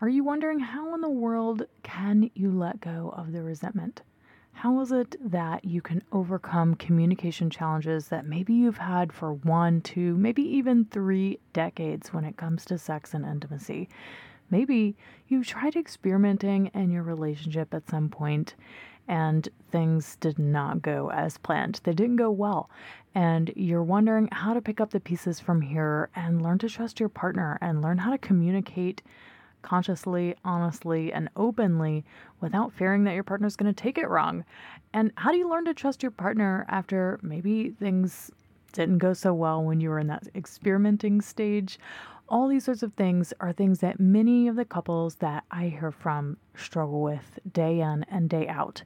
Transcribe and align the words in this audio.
Are 0.00 0.08
you 0.08 0.22
wondering 0.22 0.60
how 0.60 0.94
in 0.94 1.00
the 1.00 1.08
world 1.08 1.64
can 1.82 2.30
you 2.34 2.52
let 2.52 2.80
go 2.80 3.12
of 3.16 3.32
the 3.32 3.42
resentment? 3.42 4.02
How 4.52 4.78
is 4.78 4.92
it 4.92 5.16
that 5.32 5.64
you 5.64 5.82
can 5.82 6.04
overcome 6.12 6.76
communication 6.76 7.50
challenges 7.50 8.06
that 8.06 8.24
maybe 8.24 8.54
you've 8.54 8.78
had 8.78 9.12
for 9.12 9.32
one, 9.32 9.80
two, 9.80 10.16
maybe 10.16 10.42
even 10.42 10.84
three 10.84 11.40
decades 11.52 12.12
when 12.12 12.24
it 12.24 12.36
comes 12.36 12.64
to 12.66 12.78
sex 12.78 13.12
and 13.12 13.24
intimacy? 13.24 13.88
Maybe 14.50 14.96
you 15.26 15.42
tried 15.42 15.74
experimenting 15.74 16.66
in 16.74 16.92
your 16.92 17.02
relationship 17.02 17.74
at 17.74 17.88
some 17.88 18.08
point 18.08 18.54
and 19.08 19.48
things 19.72 20.14
did 20.20 20.38
not 20.38 20.80
go 20.80 21.10
as 21.10 21.38
planned. 21.38 21.80
They 21.82 21.92
didn't 21.92 22.16
go 22.16 22.30
well. 22.30 22.70
And 23.16 23.52
you're 23.56 23.82
wondering 23.82 24.28
how 24.30 24.54
to 24.54 24.62
pick 24.62 24.80
up 24.80 24.90
the 24.90 25.00
pieces 25.00 25.40
from 25.40 25.60
here 25.60 26.08
and 26.14 26.40
learn 26.40 26.58
to 26.58 26.68
trust 26.68 27.00
your 27.00 27.08
partner 27.08 27.58
and 27.60 27.82
learn 27.82 27.98
how 27.98 28.12
to 28.12 28.18
communicate 28.18 29.02
consciously, 29.68 30.34
honestly, 30.44 31.12
and 31.12 31.28
openly 31.36 32.02
without 32.40 32.72
fearing 32.72 33.04
that 33.04 33.14
your 33.14 33.22
partner 33.22 33.46
is 33.46 33.56
going 33.56 33.72
to 33.72 33.82
take 33.82 33.98
it 33.98 34.08
wrong. 34.08 34.44
And 34.94 35.12
how 35.16 35.30
do 35.30 35.36
you 35.36 35.48
learn 35.48 35.66
to 35.66 35.74
trust 35.74 36.02
your 36.02 36.10
partner 36.10 36.64
after 36.68 37.18
maybe 37.22 37.70
things 37.70 38.30
didn't 38.72 38.98
go 38.98 39.12
so 39.12 39.34
well 39.34 39.62
when 39.62 39.80
you 39.80 39.90
were 39.90 39.98
in 39.98 40.06
that 40.06 40.26
experimenting 40.34 41.20
stage? 41.20 41.78
All 42.30 42.48
these 42.48 42.64
sorts 42.64 42.82
of 42.82 42.94
things 42.94 43.34
are 43.40 43.52
things 43.52 43.80
that 43.80 44.00
many 44.00 44.48
of 44.48 44.56
the 44.56 44.64
couples 44.64 45.16
that 45.16 45.44
I 45.50 45.66
hear 45.66 45.90
from 45.90 46.38
struggle 46.56 47.02
with 47.02 47.38
day 47.52 47.80
in 47.80 48.04
and 48.04 48.30
day 48.30 48.48
out. 48.48 48.82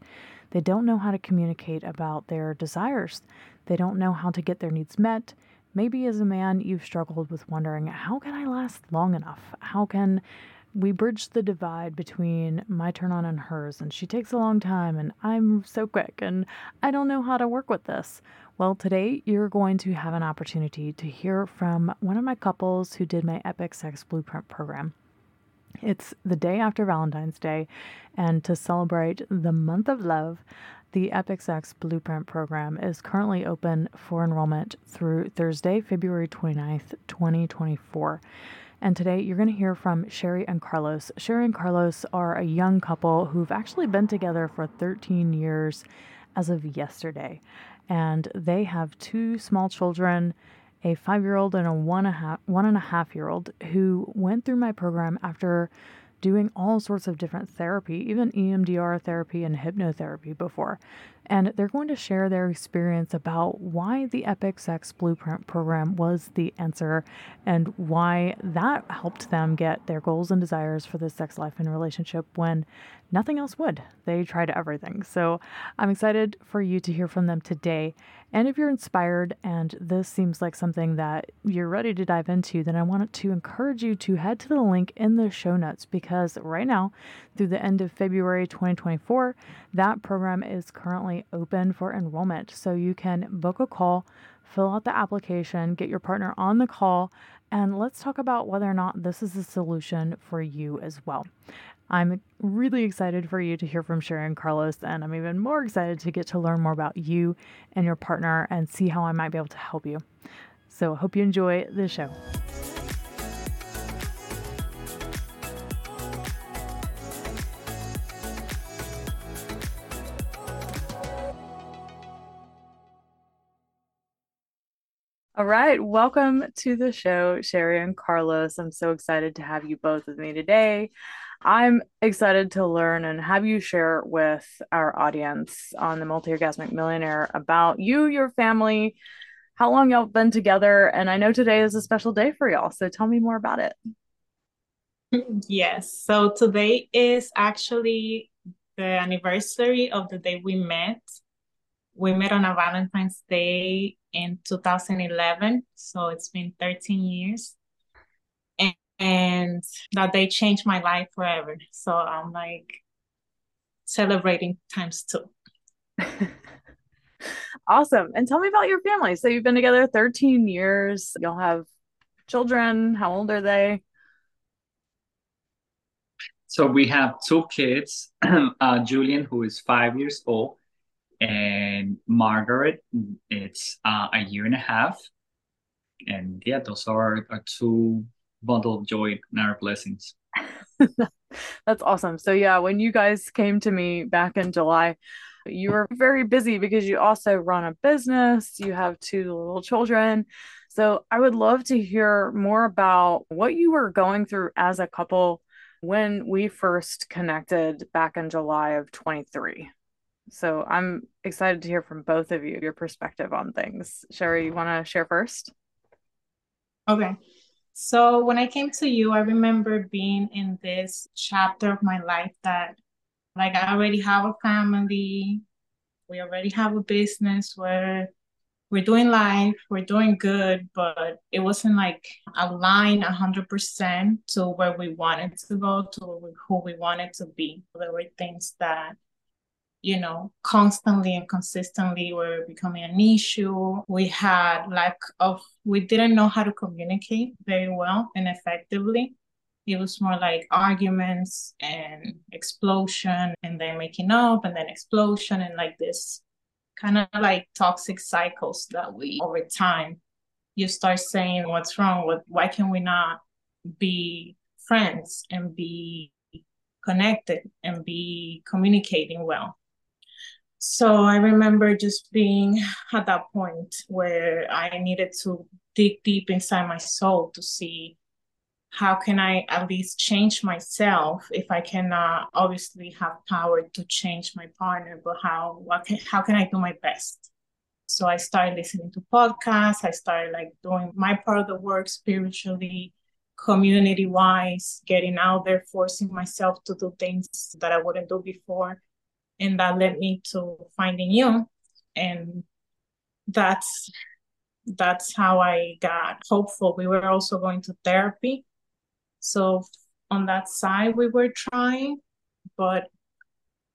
They 0.51 0.61
don't 0.61 0.85
know 0.85 0.99
how 0.99 1.12
to 1.12 1.19
communicate 1.19 1.85
about 1.85 2.27
their 2.27 2.55
desires. 2.55 3.23
They 3.67 3.77
don't 3.77 3.99
know 3.99 4.12
how 4.12 4.31
to 4.31 4.43
get 4.43 4.59
their 4.59 4.71
needs 4.73 4.99
met. 4.99 5.35
Maybe 5.75 6.07
as 6.07 6.21
a 6.21 6.25
man, 6.25 6.61
you've 6.61 6.85
struggled 6.85 7.31
with 7.31 7.49
wondering, 7.49 7.87
how 7.87 8.19
can 8.19 8.35
I 8.35 8.45
last 8.47 8.83
long 8.91 9.15
enough? 9.15 9.41
How 9.61 9.87
can 9.87 10.21
we 10.75 10.93
bridge 10.93 11.29
the 11.31 11.43
divide 11.43 11.95
between 11.95 12.65
my 12.67 12.91
turn 12.91 13.12
on 13.12 13.25
and 13.25 13.39
hers, 13.39 13.81
and 13.81 13.93
she 13.93 14.07
takes 14.07 14.33
a 14.33 14.39
long 14.39 14.61
time, 14.61 14.97
and 14.97 15.12
I'm 15.23 15.65
so 15.65 15.87
quick, 15.87 16.20
and 16.23 16.47
I 16.83 16.91
don't 16.91 17.09
know 17.09 17.23
how 17.23 17.37
to 17.37 17.48
work 17.48 17.69
with 17.69 17.84
this. 17.84 18.23
Well, 18.59 18.75
today 18.75 19.23
you're 19.25 19.48
going 19.48 19.78
to 19.78 19.93
have 19.93 20.15
an 20.15 20.23
opportunity 20.23 20.93
to 20.95 21.06
hear 21.06 21.47
from 21.47 21.95
one 22.00 22.17
of 22.17 22.25
my 22.25 22.34
couples 22.34 22.95
who 22.95 23.05
did 23.05 23.25
my 23.25 23.43
Epic 23.45 23.75
Sex 23.75 24.05
Blueprint 24.05 24.48
program. 24.48 24.95
It's 25.83 26.15
the 26.25 26.37
day 26.37 26.59
after 26.59 26.84
Valentine's 26.84 27.39
Day, 27.39 27.67
and 28.17 28.45
to 28.45 28.55
celebrate 28.55 29.23
the 29.28 29.53
month 29.53 29.89
of 29.89 30.05
love, 30.05 30.39
the 30.93 31.11
Epic 31.12 31.41
Sex 31.41 31.73
Blueprint 31.73 32.27
program 32.27 32.78
is 32.78 33.00
currently 33.00 33.45
open 33.45 33.89
for 33.97 34.23
enrollment 34.23 34.77
through 34.87 35.31
Thursday, 35.31 35.81
February 35.81 36.28
29th, 36.28 36.95
2024. 37.09 38.20
And 38.83 38.97
today 38.97 39.20
you're 39.20 39.36
going 39.36 39.48
to 39.48 39.55
hear 39.55 39.77
from 39.77 40.08
Sherry 40.08 40.44
and 40.48 40.61
Carlos. 40.61 41.12
Sherry 41.16 41.44
and 41.44 41.55
Carlos 41.55 42.05
are 42.12 42.36
a 42.36 42.44
young 42.44 42.80
couple 42.80 43.27
who've 43.27 43.52
actually 43.52 43.86
been 43.86 44.08
together 44.08 44.48
for 44.48 44.66
13 44.66 45.33
years 45.33 45.84
as 46.34 46.50
of 46.50 46.77
yesterday. 46.77 47.41
And 47.88 48.27
they 48.34 48.64
have 48.64 48.98
two 48.98 49.38
small 49.38 49.69
children, 49.69 50.34
a 50.83 50.97
five 50.97 51.22
year 51.22 51.36
old 51.36 51.55
and 51.55 51.64
a 51.64 51.72
one 51.72 52.06
and 52.06 52.16
a 52.16 52.19
half, 52.19 52.41
one 52.47 52.66
and 52.66 52.77
a 52.77 52.80
half 52.80 53.14
year 53.14 53.28
old, 53.28 53.53
who 53.70 54.10
went 54.16 54.44
through 54.44 54.56
my 54.56 54.72
program 54.72 55.16
after 55.22 55.70
doing 56.20 56.50
all 56.56 56.80
sorts 56.80 57.06
of 57.06 57.19
different 57.19 57.48
therapy, 57.48 57.98
even 58.10 58.33
EMDR 58.33 59.00
therapy 59.00 59.44
and 59.44 59.58
hypnotherapy 59.58 60.36
before. 60.36 60.80
And 61.27 61.53
they're 61.56 61.69
going 61.69 61.89
to 61.89 61.97
share 61.97 62.28
their 62.28 62.51
experience 62.51 63.15
about 63.15 63.61
why 63.61 64.06
the 64.06 64.25
Epic 64.25 64.59
Sex 64.59 64.92
Blueprint 64.92 65.47
program 65.47 65.97
was 65.97 66.31
the 66.34 66.53
answer 66.59 67.05
and 67.47 67.73
why 67.77 68.34
that 68.42 68.84
helped 68.91 69.31
them 69.31 69.55
get 69.55 69.87
their 69.87 70.00
goals 70.00 70.31
and 70.31 70.41
desires 70.41 70.84
for 70.84 70.98
the 70.98 71.11
sex 71.11 71.39
life 71.39 71.55
and 71.59 71.70
relationship 71.70 72.27
when 72.37 72.67
nothing 73.12 73.39
else 73.39 73.59
would. 73.59 73.83
They 74.05 74.25
tried 74.25 74.50
everything. 74.50 75.03
So 75.03 75.41
I'm 75.78 75.91
excited 75.91 76.37
for 76.45 76.61
you 76.62 76.81
to 76.81 76.93
hear 76.93 77.06
from 77.06 77.27
them 77.27 77.41
today. 77.41 77.95
And 78.33 78.48
if 78.48 78.56
you're 78.56 78.70
inspired 78.70 79.37
and 79.44 79.77
this 79.78 80.09
seems 80.09 80.41
like 80.41 80.56
something 80.56 80.97
that 80.97 81.31
you're 81.44 81.69
ready 81.69 81.93
to 81.93 82.04
dive 82.04 82.31
into, 82.31 82.65
then 82.65 82.77
I 82.77 82.83
want 82.83 83.12
to 83.12 83.31
encourage 83.31 83.83
you 83.83 83.94
to 83.97 84.15
head 84.15 84.41
to 84.41 84.49
the 84.49 84.62
link 84.62 84.93
in 84.97 85.16
the 85.16 85.31
show 85.31 85.56
notes 85.56 85.84
because 85.84 86.39
right 86.41 86.66
now, 86.66 86.93
through 87.37 87.49
the 87.49 87.62
end 87.62 87.83
of 87.83 87.93
February 87.93 88.47
2024, 88.47 89.37
that 89.75 90.03
program 90.03 90.43
is 90.43 90.71
currently 90.71 91.12
open 91.33 91.73
for 91.73 91.93
enrollment. 91.93 92.50
So 92.50 92.75
you 92.75 92.95
can 92.95 93.27
book 93.31 93.61
a 93.61 93.67
call, 93.67 94.06
fill 94.43 94.73
out 94.73 94.84
the 94.84 94.97
application, 94.97 95.75
get 95.75 95.89
your 95.89 95.99
partner 95.99 96.34
on 96.37 96.59
the 96.59 96.67
call, 96.67 97.12
and 97.50 97.78
let's 97.78 98.00
talk 98.00 98.19
about 98.19 98.49
whether 98.49 98.65
or 98.65 98.75
not 98.75 99.03
this 99.03 99.22
is 99.22 99.37
a 99.37 99.45
solution 99.45 100.17
for 100.19 100.41
you 100.41 100.81
as 100.81 101.01
well. 101.05 101.27
I'm 101.91 102.22
really 102.41 102.84
excited 102.84 103.28
for 103.28 103.41
you 103.41 103.59
to 103.59 103.67
hear 103.67 103.83
from 103.83 104.01
Sharon 104.01 104.27
and 104.28 104.37
Carlos, 104.37 104.78
and 104.83 105.05
I'm 105.05 105.15
even 105.15 105.39
more 105.39 105.62
excited 105.62 106.01
to 106.01 106.11
get 106.11 106.27
to 106.28 106.39
learn 106.39 106.61
more 106.61 106.72
about 106.72 106.97
you 106.97 107.37
and 107.75 107.84
your 107.84 107.97
partner 107.97 108.47
and 108.49 108.67
see 108.69 108.89
how 108.89 109.05
I 109.05 109.12
might 109.12 109.28
be 109.28 109.39
able 109.39 109.49
to 109.49 109.59
help 109.59 109.84
you. 109.84 109.99
So, 110.69 110.95
hope 110.95 111.17
you 111.17 111.22
enjoy 111.22 111.67
the 111.71 111.87
show. 111.89 112.11
All 125.42 125.48
right, 125.48 125.82
welcome 125.82 126.44
to 126.58 126.76
the 126.76 126.92
show, 126.92 127.42
Sherry 127.42 127.80
and 127.80 127.97
Carlos. 127.97 128.58
I'm 128.58 128.70
so 128.70 128.92
excited 128.92 129.34
to 129.34 129.42
have 129.42 129.64
you 129.64 129.76
both 129.76 130.06
with 130.06 130.16
me 130.16 130.32
today. 130.32 130.92
I'm 131.42 131.82
excited 132.00 132.53
to 132.53 132.64
learn 132.64 133.04
and 133.04 133.20
have 133.20 133.44
you 133.44 133.58
share 133.58 134.04
with 134.06 134.47
our 134.70 134.97
audience 134.97 135.72
on 135.76 135.98
the 135.98 136.06
Multi 136.06 136.30
Orgasmic 136.30 136.70
Millionaire 136.70 137.28
about 137.34 137.80
you, 137.80 138.06
your 138.06 138.30
family, 138.30 138.94
how 139.56 139.72
long 139.72 139.91
y'all 139.91 140.06
been 140.06 140.30
together. 140.30 140.86
And 140.86 141.10
I 141.10 141.16
know 141.16 141.32
today 141.32 141.62
is 141.62 141.74
a 141.74 141.82
special 141.82 142.12
day 142.12 142.30
for 142.30 142.48
y'all. 142.48 142.70
So 142.70 142.88
tell 142.88 143.09
me 143.09 143.19
more 143.19 143.34
about 143.34 143.59
it. 143.59 143.72
Yes. 145.48 145.92
So 145.92 146.30
today 146.30 146.88
is 146.92 147.32
actually 147.34 148.30
the 148.76 148.84
anniversary 148.84 149.91
of 149.91 150.09
the 150.09 150.19
day 150.19 150.41
we 150.44 150.54
met. 150.54 151.03
We 151.97 152.14
met 152.14 152.30
on 152.30 152.44
a 152.44 152.54
Valentine's 152.54 153.24
Day 153.28 153.97
in 154.12 154.39
2011. 154.45 155.65
So 155.75 156.09
it's 156.09 156.28
been 156.28 156.53
13 156.59 157.03
years 157.03 157.56
and 159.03 159.65
that 159.93 160.12
they 160.12 160.28
changed 160.28 160.65
my 160.65 160.81
life 160.81 161.09
forever. 161.15 161.56
So 161.73 161.93
I'm 161.93 162.31
like 162.33 162.72
celebrating 163.84 164.59
times 164.72 165.05
two. 165.05 165.25
awesome. 167.67 168.12
And 168.15 168.28
tell 168.28 168.39
me 168.39 168.49
about 168.49 168.69
your 168.69 168.81
family. 168.81 169.17
So 169.17 169.27
you've 169.27 169.43
been 169.43 169.56
together 169.56 169.89
13 169.89 170.47
years. 170.47 171.15
You'll 171.19 171.39
have 171.39 171.65
children. 172.28 172.95
How 172.95 173.12
old 173.12 173.31
are 173.33 173.41
they? 173.41 173.83
So 176.47 176.67
we 176.67 176.87
have 176.89 177.15
two 177.27 177.47
kids, 177.51 178.12
uh, 178.61 178.84
Julian, 178.84 179.25
who 179.25 179.43
is 179.43 179.61
five 179.61 179.99
years 179.99 180.22
old, 180.27 180.59
and 181.22 181.99
Margaret, 182.09 182.84
it's 183.31 183.78
uh, 183.84 184.09
a 184.12 184.21
year 184.25 184.44
and 184.44 184.55
a 184.55 184.59
half. 184.59 185.00
And 186.09 186.43
yeah, 186.44 186.59
those 186.59 186.88
are 186.88 187.25
our 187.31 187.44
two 187.47 188.05
bundle 188.43 188.81
of 188.81 188.87
joy 188.87 189.21
and 189.31 189.41
our 189.41 189.56
blessings. 189.60 190.16
That's 191.66 191.83
awesome. 191.83 192.19
So 192.19 192.33
yeah, 192.33 192.59
when 192.59 192.81
you 192.81 192.91
guys 192.91 193.31
came 193.31 193.60
to 193.60 193.71
me 193.71 194.03
back 194.03 194.37
in 194.37 194.50
July, 194.50 194.97
you 195.47 195.71
were 195.71 195.87
very 195.93 196.25
busy 196.25 196.59
because 196.59 196.88
you 196.88 196.99
also 196.99 197.37
run 197.37 197.65
a 197.65 197.77
business, 197.84 198.59
you 198.59 198.72
have 198.72 198.99
two 198.99 199.33
little 199.33 199.62
children. 199.62 200.27
So 200.71 201.04
I 201.09 201.21
would 201.21 201.37
love 201.37 201.62
to 201.65 201.81
hear 201.81 202.33
more 202.33 202.65
about 202.65 203.27
what 203.28 203.54
you 203.54 203.71
were 203.71 203.91
going 203.91 204.27
through 204.27 204.50
as 204.56 204.81
a 204.81 204.89
couple 204.89 205.41
when 205.83 206.27
we 206.27 206.49
first 206.49 207.09
connected 207.09 207.84
back 207.92 208.16
in 208.16 208.28
July 208.28 208.71
of 208.71 208.91
23. 208.91 209.71
So 210.33 210.65
I'm 210.67 211.07
excited 211.25 211.61
to 211.61 211.69
hear 211.69 211.83
from 211.83 212.03
both 212.03 212.33
of 212.33 212.43
you 212.43 212.59
your 212.63 212.73
perspective 212.73 213.34
on 213.34 213.53
things. 213.53 214.07
Sherry, 214.11 214.47
you 214.47 214.55
want 214.55 214.84
to 214.84 214.91
share 214.91 215.05
first? 215.05 215.53
Okay. 216.89 217.17
So 217.75 218.25
when 218.25 218.39
I 218.39 218.47
came 218.47 218.71
to 218.71 218.89
you, 218.89 219.13
I 219.13 219.19
remember 219.19 219.89
being 219.93 220.31
in 220.33 220.59
this 220.63 221.07
chapter 221.15 221.71
of 221.71 221.83
my 221.83 222.01
life 222.01 222.34
that 222.45 222.77
like 223.37 223.55
I 223.55 223.75
already 223.75 224.01
have 224.01 224.25
a 224.25 224.33
family, 224.43 225.43
we 226.09 226.23
already 226.23 226.49
have 226.51 226.75
a 226.77 226.83
business 226.83 227.53
where 227.55 228.09
we're 228.71 228.84
doing 228.84 229.11
life, 229.11 229.57
we're 229.69 229.84
doing 229.84 230.17
good, 230.17 230.71
but 230.75 231.19
it 231.31 231.41
wasn't 231.41 231.77
like 231.77 232.07
aligned 232.39 233.05
hundred 233.05 233.51
percent 233.51 234.21
to 234.29 234.47
where 234.47 234.75
we 234.79 234.95
wanted 234.95 235.37
to 235.49 235.57
go, 235.57 235.87
to 235.93 236.33
who 236.49 236.63
we 236.65 236.75
wanted 236.79 237.13
to 237.15 237.27
be. 237.37 237.63
There 237.79 237.93
were 237.93 238.05
things 238.17 238.55
that 238.61 238.97
you 239.83 239.99
know, 239.99 240.33
constantly 240.43 241.17
and 241.17 241.29
consistently 241.29 242.13
were 242.13 242.45
becoming 242.47 242.84
an 242.84 242.99
issue. 243.01 243.83
We 243.89 244.07
had 244.09 244.67
lack 244.69 244.99
of, 245.19 245.43
we 245.65 245.81
didn't 245.81 246.15
know 246.15 246.29
how 246.29 246.45
to 246.45 246.53
communicate 246.53 247.34
very 247.45 247.69
well 247.69 248.11
and 248.15 248.29
effectively. 248.29 249.15
It 249.67 249.79
was 249.79 250.01
more 250.01 250.19
like 250.19 250.47
arguments 250.51 251.55
and 251.61 252.15
explosion 252.31 253.34
and 253.43 253.61
then 253.61 253.79
making 253.79 254.11
up 254.11 254.45
and 254.45 254.57
then 254.57 254.69
explosion 254.69 255.41
and 255.41 255.57
like 255.57 255.79
this 255.79 256.23
kind 256.81 256.99
of 256.99 257.07
like 257.21 257.49
toxic 257.55 258.00
cycles 258.00 258.67
that 258.71 258.93
we 258.93 259.21
over 259.23 259.40
time 259.40 260.00
you 260.57 260.69
start 260.69 260.99
saying 260.99 261.49
what's 261.49 261.79
wrong 261.79 262.07
what 262.07 262.23
why 262.26 262.49
can 262.49 262.71
we 262.71 262.81
not 262.81 263.21
be 263.79 264.37
friends 264.67 265.25
and 265.31 265.55
be 265.55 266.11
connected 266.85 267.40
and 267.62 267.85
be 267.85 268.43
communicating 268.49 269.25
well 269.25 269.57
so 270.64 270.94
I 270.94 271.16
remember 271.16 271.76
just 271.76 272.12
being 272.12 272.62
at 272.92 273.06
that 273.06 273.25
point 273.32 273.75
where 273.88 274.49
I 274.49 274.78
needed 274.78 275.12
to 275.23 275.44
dig 275.75 276.04
deep 276.04 276.30
inside 276.30 276.68
my 276.68 276.78
soul 276.78 277.32
to 277.35 277.42
see 277.42 277.97
how 278.70 278.94
can 278.94 279.18
I 279.18 279.44
at 279.49 279.68
least 279.68 279.99
change 279.99 280.44
myself 280.44 281.26
if 281.32 281.50
I 281.50 281.62
cannot 281.62 282.28
obviously 282.32 282.90
have 283.00 283.14
power 283.28 283.68
to 283.75 283.85
change 283.87 284.37
my 284.37 284.47
partner, 284.56 285.00
but 285.04 285.16
how 285.20 285.59
what 285.64 285.85
can 285.85 285.99
how 286.09 286.23
can 286.23 286.37
I 286.37 286.49
do 286.49 286.59
my 286.59 286.75
best? 286.80 287.32
So 287.87 288.06
I 288.06 288.16
started 288.16 288.54
listening 288.54 288.92
to 288.92 289.02
podcasts. 289.12 289.85
I 289.85 289.90
started 289.90 290.30
like 290.32 290.52
doing 290.62 290.92
my 290.94 291.18
part 291.25 291.38
of 291.38 291.49
the 291.49 291.56
work 291.56 291.88
spiritually, 291.88 292.94
community 293.37 294.06
wise, 294.06 294.80
getting 294.87 295.18
out 295.18 295.44
there, 295.44 295.64
forcing 295.73 296.14
myself 296.14 296.62
to 296.66 296.76
do 296.76 296.94
things 297.00 297.56
that 297.59 297.73
I 297.73 297.82
wouldn't 297.82 298.09
do 298.09 298.23
before 298.25 298.80
and 299.40 299.59
that 299.61 299.79
led 299.79 299.99
me 299.99 300.23
to 300.33 300.57
finding 300.76 301.11
you. 301.11 301.47
And 301.97 302.45
that's 303.29 303.90
that's 304.64 305.14
how 305.17 305.40
i 305.40 305.76
got 305.81 306.23
hopeful. 306.29 306.75
We 306.76 306.87
were 306.87 307.07
also 307.07 307.38
going 307.38 307.62
to 307.62 307.75
therapy. 307.85 308.45
So 309.21 309.64
on 310.11 310.26
that 310.26 310.49
side 310.49 310.97
we 310.97 311.09
were 311.09 311.29
trying 311.29 311.99
but 312.57 312.88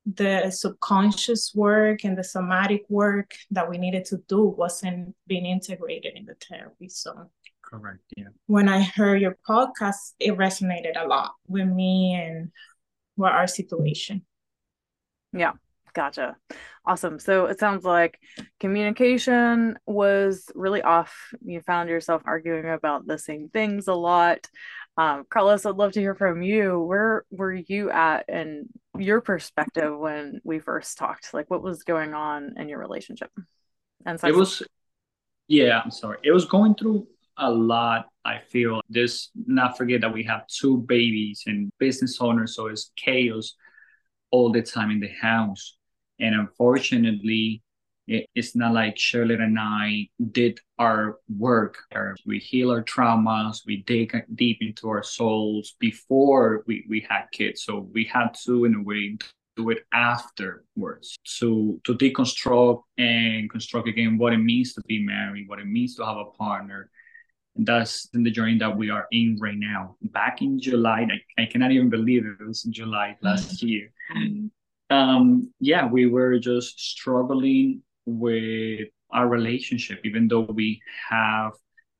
the 0.06 0.50
subconscious 0.52 1.52
work 1.54 2.06
and 2.06 2.18
the 2.18 2.24
somatic 2.24 2.86
work 2.88 3.36
that 3.52 3.70
we 3.70 3.78
needed 3.78 4.06
to 4.06 4.18
do 4.30 4.44
wasn't 4.44 5.14
being 5.26 5.46
integrated 5.46 6.14
in 6.16 6.26
the 6.26 6.36
therapy. 6.48 6.88
So 6.88 7.30
correct 7.70 8.00
yeah. 8.16 8.28
when 8.46 8.70
i 8.70 8.82
heard 8.82 9.22
your 9.22 9.38
podcast 9.48 10.14
it 10.20 10.38
resonated 10.38 10.94
a 10.96 11.06
lot 11.06 11.34
with 11.48 11.68
me 11.68 12.14
and 12.14 12.50
what 13.16 13.34
our 13.34 13.48
situation 13.48 14.22
yeah, 15.34 15.54
gotcha. 15.94 16.36
Awesome. 16.86 17.20
So 17.20 17.48
it 17.48 17.60
sounds 17.60 17.84
like 17.84 18.20
communication 18.60 19.78
was 19.86 20.50
really 20.56 20.82
off. 20.82 21.34
You 21.44 21.62
found 21.62 21.90
yourself 21.90 22.22
arguing 22.26 22.70
about 22.70 23.08
the 23.08 23.18
same 23.18 23.50
things 23.50 23.88
a 23.88 23.94
lot. 23.94 24.48
Um, 24.98 25.26
Carlos, 25.30 25.66
I'd 25.66 25.76
love 25.76 25.92
to 25.94 26.00
hear 26.00 26.16
from 26.16 26.42
you. 26.42 26.80
Where 26.80 27.26
were 27.30 27.54
you 27.54 27.92
at 27.92 28.26
and 28.30 28.68
your 28.98 29.22
perspective 29.22 29.96
when 29.98 30.42
we 30.44 30.60
first 30.60 30.98
talked? 30.98 31.34
Like, 31.34 31.52
what 31.52 31.62
was 31.62 31.84
going 31.84 32.14
on 32.14 32.56
in 32.58 32.68
your 32.68 32.80
relationship? 32.80 33.30
And 34.06 34.20
it 34.24 34.34
was, 34.34 34.64
yeah, 35.48 35.82
I'm 35.84 35.92
sorry. 35.92 36.18
It 36.24 36.32
was 36.32 36.46
going 36.46 36.76
through 36.76 37.08
a 37.38 37.52
lot. 37.52 38.08
I 38.26 38.40
feel 38.40 38.82
this. 38.90 39.30
Not 39.46 39.78
forget 39.78 40.02
that 40.02 40.14
we 40.14 40.24
have 40.24 40.48
two 40.48 40.78
babies 40.78 41.44
and 41.46 41.72
business 41.78 42.18
owners, 42.20 42.56
so 42.56 42.68
it's 42.68 42.92
chaos 42.96 43.54
all 44.32 44.52
the 44.52 44.62
time 44.62 44.92
in 44.92 45.00
the 45.00 45.12
house. 45.22 45.78
And 46.20 46.36
unfortunately, 46.36 47.62
it's 48.08 48.56
not 48.56 48.74
like 48.74 48.96
Sherilet 48.96 49.42
and 49.42 49.60
I 49.60 50.08
did 50.32 50.60
our 50.80 51.18
work. 51.38 51.78
We 52.26 52.40
heal 52.40 52.72
our 52.72 52.84
traumas, 52.84 53.66
we 53.66 53.84
dig 53.84 54.16
deep 54.36 54.60
into 54.62 54.88
our 54.90 55.04
souls 55.04 55.76
before 55.80 56.64
we, 56.68 56.86
we 56.88 57.06
had 57.08 57.26
kids. 57.32 57.64
So 57.64 57.90
we 57.94 58.06
had 58.06 58.30
to, 58.46 58.66
in 58.66 58.76
a 58.76 58.84
way, 58.84 59.18
do 59.58 59.72
it 59.72 59.80
afterwards 59.92 61.18
to 61.40 61.82
to 61.84 61.96
deconstruct 61.96 62.84
and 62.98 63.50
construct 63.50 63.88
again 63.88 64.18
what 64.18 64.32
it 64.32 64.38
means 64.38 64.74
to 64.74 64.82
be 64.88 65.04
married, 65.04 65.50
what 65.50 65.60
it 65.60 65.66
means 65.66 65.96
to 65.96 66.06
have 66.06 66.18
a 66.18 66.26
partner, 66.26 66.90
that's 67.58 68.10
in 68.14 68.24
the 68.24 68.32
journey 68.32 68.58
that 68.60 68.76
we 68.76 68.90
are 68.90 69.08
in 69.12 69.38
right 69.40 69.58
now. 69.58 69.96
Back 70.02 70.42
in 70.42 70.60
July, 70.60 71.08
I, 71.38 71.44
I 71.44 71.46
cannot 71.46 71.72
even 71.72 71.90
believe 71.90 72.26
it, 72.26 72.36
it 72.40 72.48
was 72.48 72.64
July 72.64 73.18
last 73.22 73.58
mm-hmm. 73.58 73.68
year. 73.68 73.92
Um, 74.90 75.52
yeah, 75.60 75.86
we 75.86 76.06
were 76.06 76.40
just 76.40 76.80
struggling 76.80 77.82
with 78.06 78.88
our 79.12 79.28
relationship, 79.28 80.02
even 80.04 80.28
though 80.28 80.42
we 80.42 80.82
have 81.10 81.54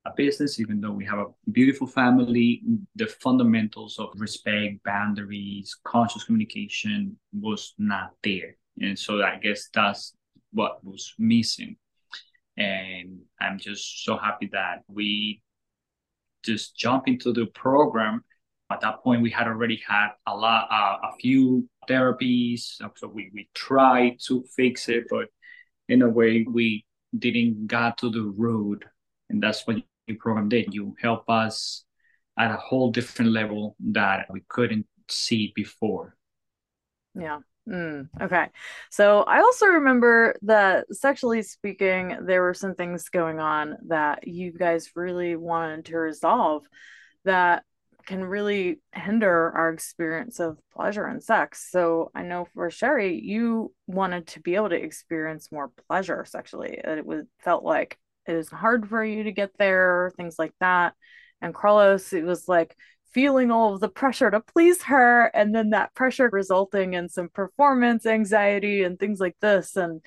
a 0.06 0.12
business, 0.16 0.60
even 0.60 0.80
though 0.80 0.92
we 0.92 1.06
have 1.06 1.20
a 1.20 1.26
beautiful 1.52 1.88
family, 1.88 2.62
the 2.96 3.08
fundamentals 3.08 4.00
of 4.00 4.10
respect, 4.16 4.84
boundaries, 4.86 5.76
conscious 5.84 6.24
communication 6.24 7.18
was 7.34 7.74
not 7.78 8.12
there. 8.24 8.56
And 8.80 8.98
so 8.98 9.22
I 9.22 9.38
guess 9.38 9.70
that's 9.74 10.14
what 10.52 10.84
was 10.84 11.14
missing. 11.20 11.76
And 12.58 13.20
I'm 13.40 13.60
just 13.60 14.04
so 14.04 14.18
happy 14.18 14.50
that 14.54 14.84
we 14.88 15.42
just 16.44 16.76
jump 16.78 17.08
into 17.08 17.34
the 17.34 17.46
program. 17.48 18.24
At 18.70 18.82
that 18.82 19.04
point, 19.04 19.22
we 19.22 19.32
had 19.32 19.48
already 19.48 19.82
had 19.88 20.10
a 20.26 20.36
lot, 20.36 20.68
uh, 20.70 21.08
a 21.08 21.16
few 21.20 21.70
therapies. 21.90 22.82
So 22.96 23.08
we, 23.08 23.32
we 23.34 23.50
tried 23.54 24.18
to 24.28 24.44
fix 24.56 24.90
it, 24.90 25.06
but 25.10 25.28
in 25.88 26.02
a 26.02 26.10
way, 26.10 26.46
we 26.50 26.86
didn't 27.18 27.68
got 27.68 27.98
to 28.00 28.10
the 28.10 28.24
root. 28.24 28.84
And 29.30 29.42
that's 29.42 29.66
what 29.66 29.78
your 30.08 30.18
program 30.18 30.50
did. 30.50 30.74
You 30.74 30.96
help 31.02 31.30
us 31.30 31.86
at 32.38 32.52
a 32.52 32.58
whole 32.58 32.92
different 32.92 33.32
level 33.32 33.76
that 33.92 34.28
we 34.30 34.42
couldn't 34.48 34.86
see 35.10 35.54
before. 35.56 36.16
Yeah. 37.16 37.40
Mm, 37.68 38.08
okay. 38.22 38.48
So 38.90 39.24
I 39.24 39.40
also 39.40 39.66
remember 39.66 40.36
that 40.44 40.86
sexually 40.96 41.42
speaking, 41.42 42.18
there 42.22 42.42
were 42.42 42.54
some 42.54 42.76
things 42.76 43.10
going 43.10 43.40
on 43.40 43.78
that 43.88 44.28
you 44.28 44.54
guys 44.54 44.92
really 44.96 45.36
wanted 45.36 45.86
to 45.86 45.98
resolve 45.98 46.64
that 47.26 47.64
can 48.06 48.24
really 48.24 48.80
hinder 48.94 49.52
our 49.52 49.70
experience 49.70 50.40
of 50.40 50.58
pleasure 50.74 51.06
and 51.06 51.22
sex. 51.22 51.70
So 51.70 52.10
I 52.16 52.24
know 52.24 52.48
for 52.54 52.72
Sherry, 52.72 53.20
you 53.22 53.74
wanted 53.86 54.28
to 54.28 54.40
be 54.40 54.56
able 54.56 54.70
to 54.70 54.82
experience 54.82 55.52
more 55.52 55.70
pleasure 55.90 56.24
sexually. 56.26 56.80
It 56.82 57.06
was 57.06 57.26
felt 57.40 57.66
like 57.66 57.98
it 58.26 58.34
was 58.34 58.50
hard 58.50 58.88
for 58.88 59.04
you 59.04 59.24
to 59.24 59.34
get 59.34 59.52
there, 59.58 60.14
things 60.16 60.40
like 60.40 60.54
that. 60.62 60.94
And 61.42 61.54
Carlos, 61.54 62.14
it 62.14 62.24
was 62.24 62.48
like 62.48 62.78
feeling 63.12 63.52
all 63.52 63.74
of 63.74 63.80
the 63.80 63.90
pressure 63.90 64.30
to 64.30 64.40
please 64.40 64.84
her 64.84 65.26
and 65.34 65.54
then 65.54 65.72
that 65.72 65.94
pressure 65.96 66.30
resulting 66.32 66.94
in 66.94 67.10
some 67.10 67.30
performance 67.30 68.06
anxiety 68.06 68.84
and 68.84 69.00
things 69.00 69.20
like 69.20 69.36
this 69.42 69.76
and 69.76 70.02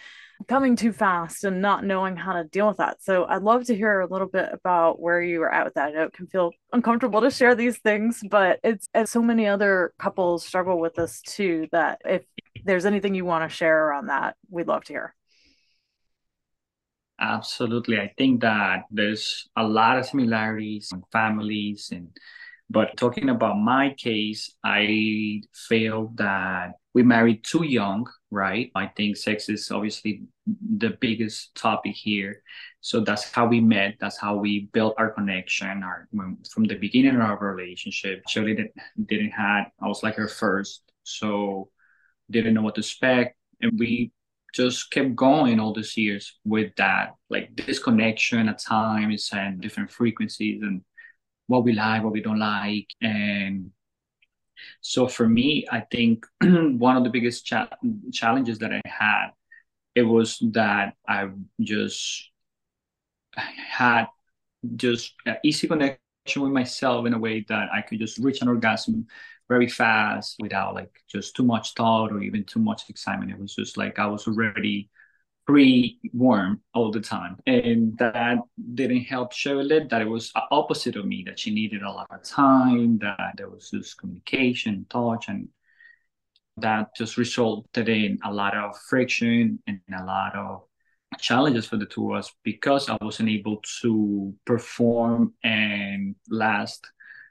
coming 0.48 0.76
too 0.76 0.92
fast 0.92 1.44
and 1.44 1.60
not 1.60 1.84
knowing 1.84 2.16
how 2.16 2.32
to 2.32 2.44
deal 2.44 2.68
with 2.68 2.78
that. 2.78 3.02
So 3.02 3.26
i'd 3.26 3.42
love 3.42 3.64
to 3.64 3.76
hear 3.76 4.00
a 4.00 4.06
little 4.06 4.28
bit 4.28 4.48
about 4.52 5.00
where 5.00 5.20
you 5.22 5.40
were 5.40 5.52
at 5.52 5.64
with 5.64 5.74
that. 5.74 5.88
I 5.88 5.92
know 5.92 6.04
it 6.04 6.12
can 6.12 6.26
feel 6.26 6.52
uncomfortable 6.72 7.20
to 7.20 7.30
share 7.30 7.54
these 7.54 7.78
things 7.78 8.22
but 8.30 8.60
it's 8.62 8.88
as 8.94 9.10
so 9.10 9.22
many 9.22 9.46
other 9.46 9.92
couples 9.98 10.44
struggle 10.44 10.78
with 10.78 10.94
this 10.94 11.20
too 11.22 11.68
that 11.72 12.00
if 12.04 12.24
there's 12.64 12.86
anything 12.86 13.14
you 13.14 13.24
want 13.24 13.48
to 13.48 13.54
share 13.54 13.88
around 13.88 14.06
that 14.06 14.36
we'd 14.50 14.66
love 14.66 14.84
to 14.84 14.92
hear. 14.92 15.14
Absolutely. 17.20 17.98
I 18.00 18.12
think 18.16 18.40
that 18.40 18.84
there's 18.90 19.48
a 19.54 19.62
lot 19.62 19.98
of 19.98 20.06
similarities 20.06 20.90
in 20.92 21.02
families 21.12 21.90
and 21.92 22.08
but 22.70 22.96
talking 22.96 23.28
about 23.28 23.58
my 23.58 23.94
case, 23.98 24.54
I 24.62 25.42
feel 25.52 26.12
that 26.14 26.74
we 26.94 27.02
married 27.02 27.44
too 27.44 27.64
young, 27.64 28.08
right? 28.30 28.70
I 28.76 28.86
think 28.86 29.16
sex 29.16 29.48
is 29.48 29.70
obviously 29.72 30.22
the 30.46 30.96
biggest 31.00 31.54
topic 31.56 31.96
here. 31.96 32.42
So 32.80 33.00
that's 33.00 33.32
how 33.32 33.46
we 33.46 33.60
met. 33.60 33.96
That's 34.00 34.18
how 34.18 34.36
we 34.36 34.68
built 34.72 34.94
our 34.98 35.10
connection. 35.10 35.82
Our 35.82 36.08
from 36.52 36.64
the 36.64 36.76
beginning 36.76 37.16
of 37.16 37.22
our 37.22 37.54
relationship, 37.54 38.22
Shirley 38.28 38.54
didn't 38.54 38.72
didn't 39.04 39.32
had. 39.32 39.64
I 39.82 39.88
was 39.88 40.04
like 40.04 40.14
her 40.14 40.28
first, 40.28 40.82
so 41.02 41.70
didn't 42.30 42.54
know 42.54 42.62
what 42.62 42.76
to 42.76 42.82
expect, 42.82 43.36
and 43.60 43.78
we 43.78 44.12
just 44.54 44.90
kept 44.90 45.14
going 45.14 45.60
all 45.60 45.72
these 45.72 45.96
years 45.96 46.38
with 46.44 46.74
that, 46.76 47.14
like 47.28 47.54
disconnection 47.56 48.48
at 48.48 48.58
times 48.58 49.30
and 49.32 49.60
different 49.60 49.90
frequencies 49.90 50.62
and 50.62 50.82
what 51.50 51.64
we 51.64 51.72
like, 51.72 52.04
what 52.04 52.12
we 52.12 52.22
don't 52.22 52.38
like. 52.38 52.88
And 53.02 53.72
so 54.80 55.08
for 55.08 55.28
me, 55.28 55.66
I 55.70 55.80
think 55.80 56.26
one 56.42 56.96
of 56.96 57.04
the 57.04 57.10
biggest 57.10 57.46
cha- 57.46 57.68
challenges 58.12 58.58
that 58.58 58.72
I 58.72 58.80
had, 58.84 59.28
it 59.94 60.02
was 60.02 60.38
that 60.52 60.94
I 61.08 61.28
just 61.60 62.30
had 63.36 64.06
just 64.76 65.14
an 65.26 65.36
easy 65.44 65.68
connection 65.68 65.98
with 66.42 66.52
myself 66.52 67.06
in 67.06 67.14
a 67.14 67.18
way 67.18 67.44
that 67.48 67.68
I 67.72 67.82
could 67.82 67.98
just 67.98 68.18
reach 68.18 68.42
an 68.42 68.48
orgasm 68.48 69.06
very 69.48 69.68
fast 69.68 70.36
without 70.40 70.74
like 70.74 70.92
just 71.08 71.36
too 71.36 71.44
much 71.44 71.74
thought 71.74 72.12
or 72.12 72.22
even 72.22 72.44
too 72.44 72.60
much 72.60 72.90
excitement. 72.90 73.32
It 73.32 73.40
was 73.40 73.54
just 73.54 73.76
like 73.76 73.98
I 73.98 74.06
was 74.06 74.26
already 74.28 74.90
pre-warm 75.50 76.60
all 76.74 76.92
the 76.92 77.00
time 77.00 77.36
and 77.44 77.98
that 77.98 78.38
didn't 78.74 79.00
help 79.00 79.32
Shirley 79.32 79.84
that 79.90 80.00
it 80.00 80.08
was 80.08 80.30
opposite 80.52 80.94
of 80.94 81.06
me 81.06 81.24
that 81.26 81.40
she 81.40 81.52
needed 81.52 81.82
a 81.82 81.90
lot 81.90 82.06
of 82.10 82.22
time 82.22 82.98
that 82.98 83.34
there 83.36 83.50
was 83.50 83.70
just 83.70 83.98
communication 83.98 84.86
touch 84.88 85.24
and 85.28 85.48
that 86.56 86.94
just 86.94 87.16
resulted 87.16 87.88
in 87.88 88.16
a 88.24 88.32
lot 88.32 88.56
of 88.56 88.78
friction 88.88 89.58
and 89.66 89.80
a 89.98 90.04
lot 90.04 90.36
of 90.36 90.62
challenges 91.18 91.66
for 91.66 91.78
the 91.78 91.86
two 91.86 92.12
of 92.12 92.18
us 92.18 92.32
because 92.44 92.88
I 92.88 92.96
wasn't 93.00 93.30
able 93.30 93.60
to 93.82 94.32
perform 94.44 95.34
and 95.42 96.14
last 96.28 96.86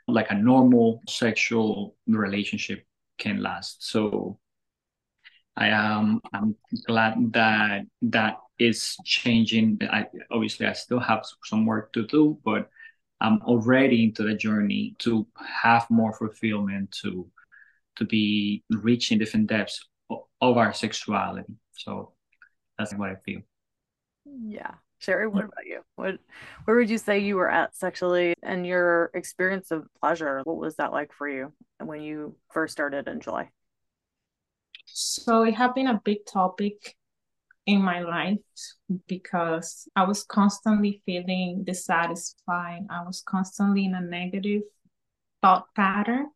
like 0.10 0.30
a 0.30 0.36
normal 0.36 1.02
sexual 1.08 1.96
relationship 2.06 2.84
can 3.18 3.42
last. 3.42 3.90
So 3.90 4.40
I 5.60 5.68
am 5.68 6.22
I'm 6.34 6.56
glad 6.88 7.34
that 7.34 7.86
that 8.04 8.38
is 8.58 8.96
changing. 9.04 9.80
I 9.92 10.06
obviously 10.32 10.66
I 10.66 10.74
still 10.74 11.00
have 11.00 11.26
some 11.44 11.66
work 11.66 11.92
to 11.94 12.08
do, 12.08 12.40
but 12.46 12.70
I'm 13.20 13.42
already 13.42 14.06
into 14.06 14.24
the 14.24 14.36
journey 14.36 14.96
to 15.00 15.28
have 15.36 15.86
more 15.90 16.14
fulfillment 16.14 16.96
to 17.04 17.30
to 17.98 18.06
be 18.06 18.64
reaching 18.70 19.20
different 19.20 19.48
depths 19.48 19.86
of 20.10 20.58
our 20.58 20.74
sexuality. 20.74 21.54
So 21.74 22.14
that's 22.78 22.94
what 22.94 23.10
I 23.10 23.16
feel. 23.26 23.42
Yeah. 24.26 24.76
Sherry, 25.00 25.28
what 25.28 25.46
about 25.46 25.66
you? 25.66 25.82
What 25.96 26.20
where 26.64 26.78
would 26.78 26.90
you 26.90 26.98
say 26.98 27.20
you 27.20 27.36
were 27.36 27.50
at 27.50 27.76
sexually 27.76 28.34
and 28.44 28.66
your 28.66 29.12
experience 29.14 29.72
of 29.72 29.88
pleasure? 30.00 30.42
What 30.46 30.58
was 30.58 30.76
that 30.78 30.94
like 30.94 31.12
for 31.12 31.28
you 31.28 31.52
when 31.80 32.02
you 32.02 32.38
first 32.52 32.72
started 32.72 33.10
in 33.10 33.20
July? 33.20 33.50
So 34.94 35.44
it 35.44 35.56
had 35.56 35.74
been 35.74 35.88
a 35.88 36.02
big 36.04 36.26
topic 36.26 36.96
in 37.66 37.82
my 37.82 38.02
life 38.02 38.40
because 39.08 39.88
I 39.96 40.04
was 40.04 40.24
constantly 40.24 41.02
feeling 41.06 41.64
dissatisfied. 41.64 42.88
I 42.90 43.04
was 43.04 43.22
constantly 43.26 43.86
in 43.86 43.94
a 43.94 44.02
negative 44.02 44.64
thought 45.42 45.68
pattern. 45.76 46.32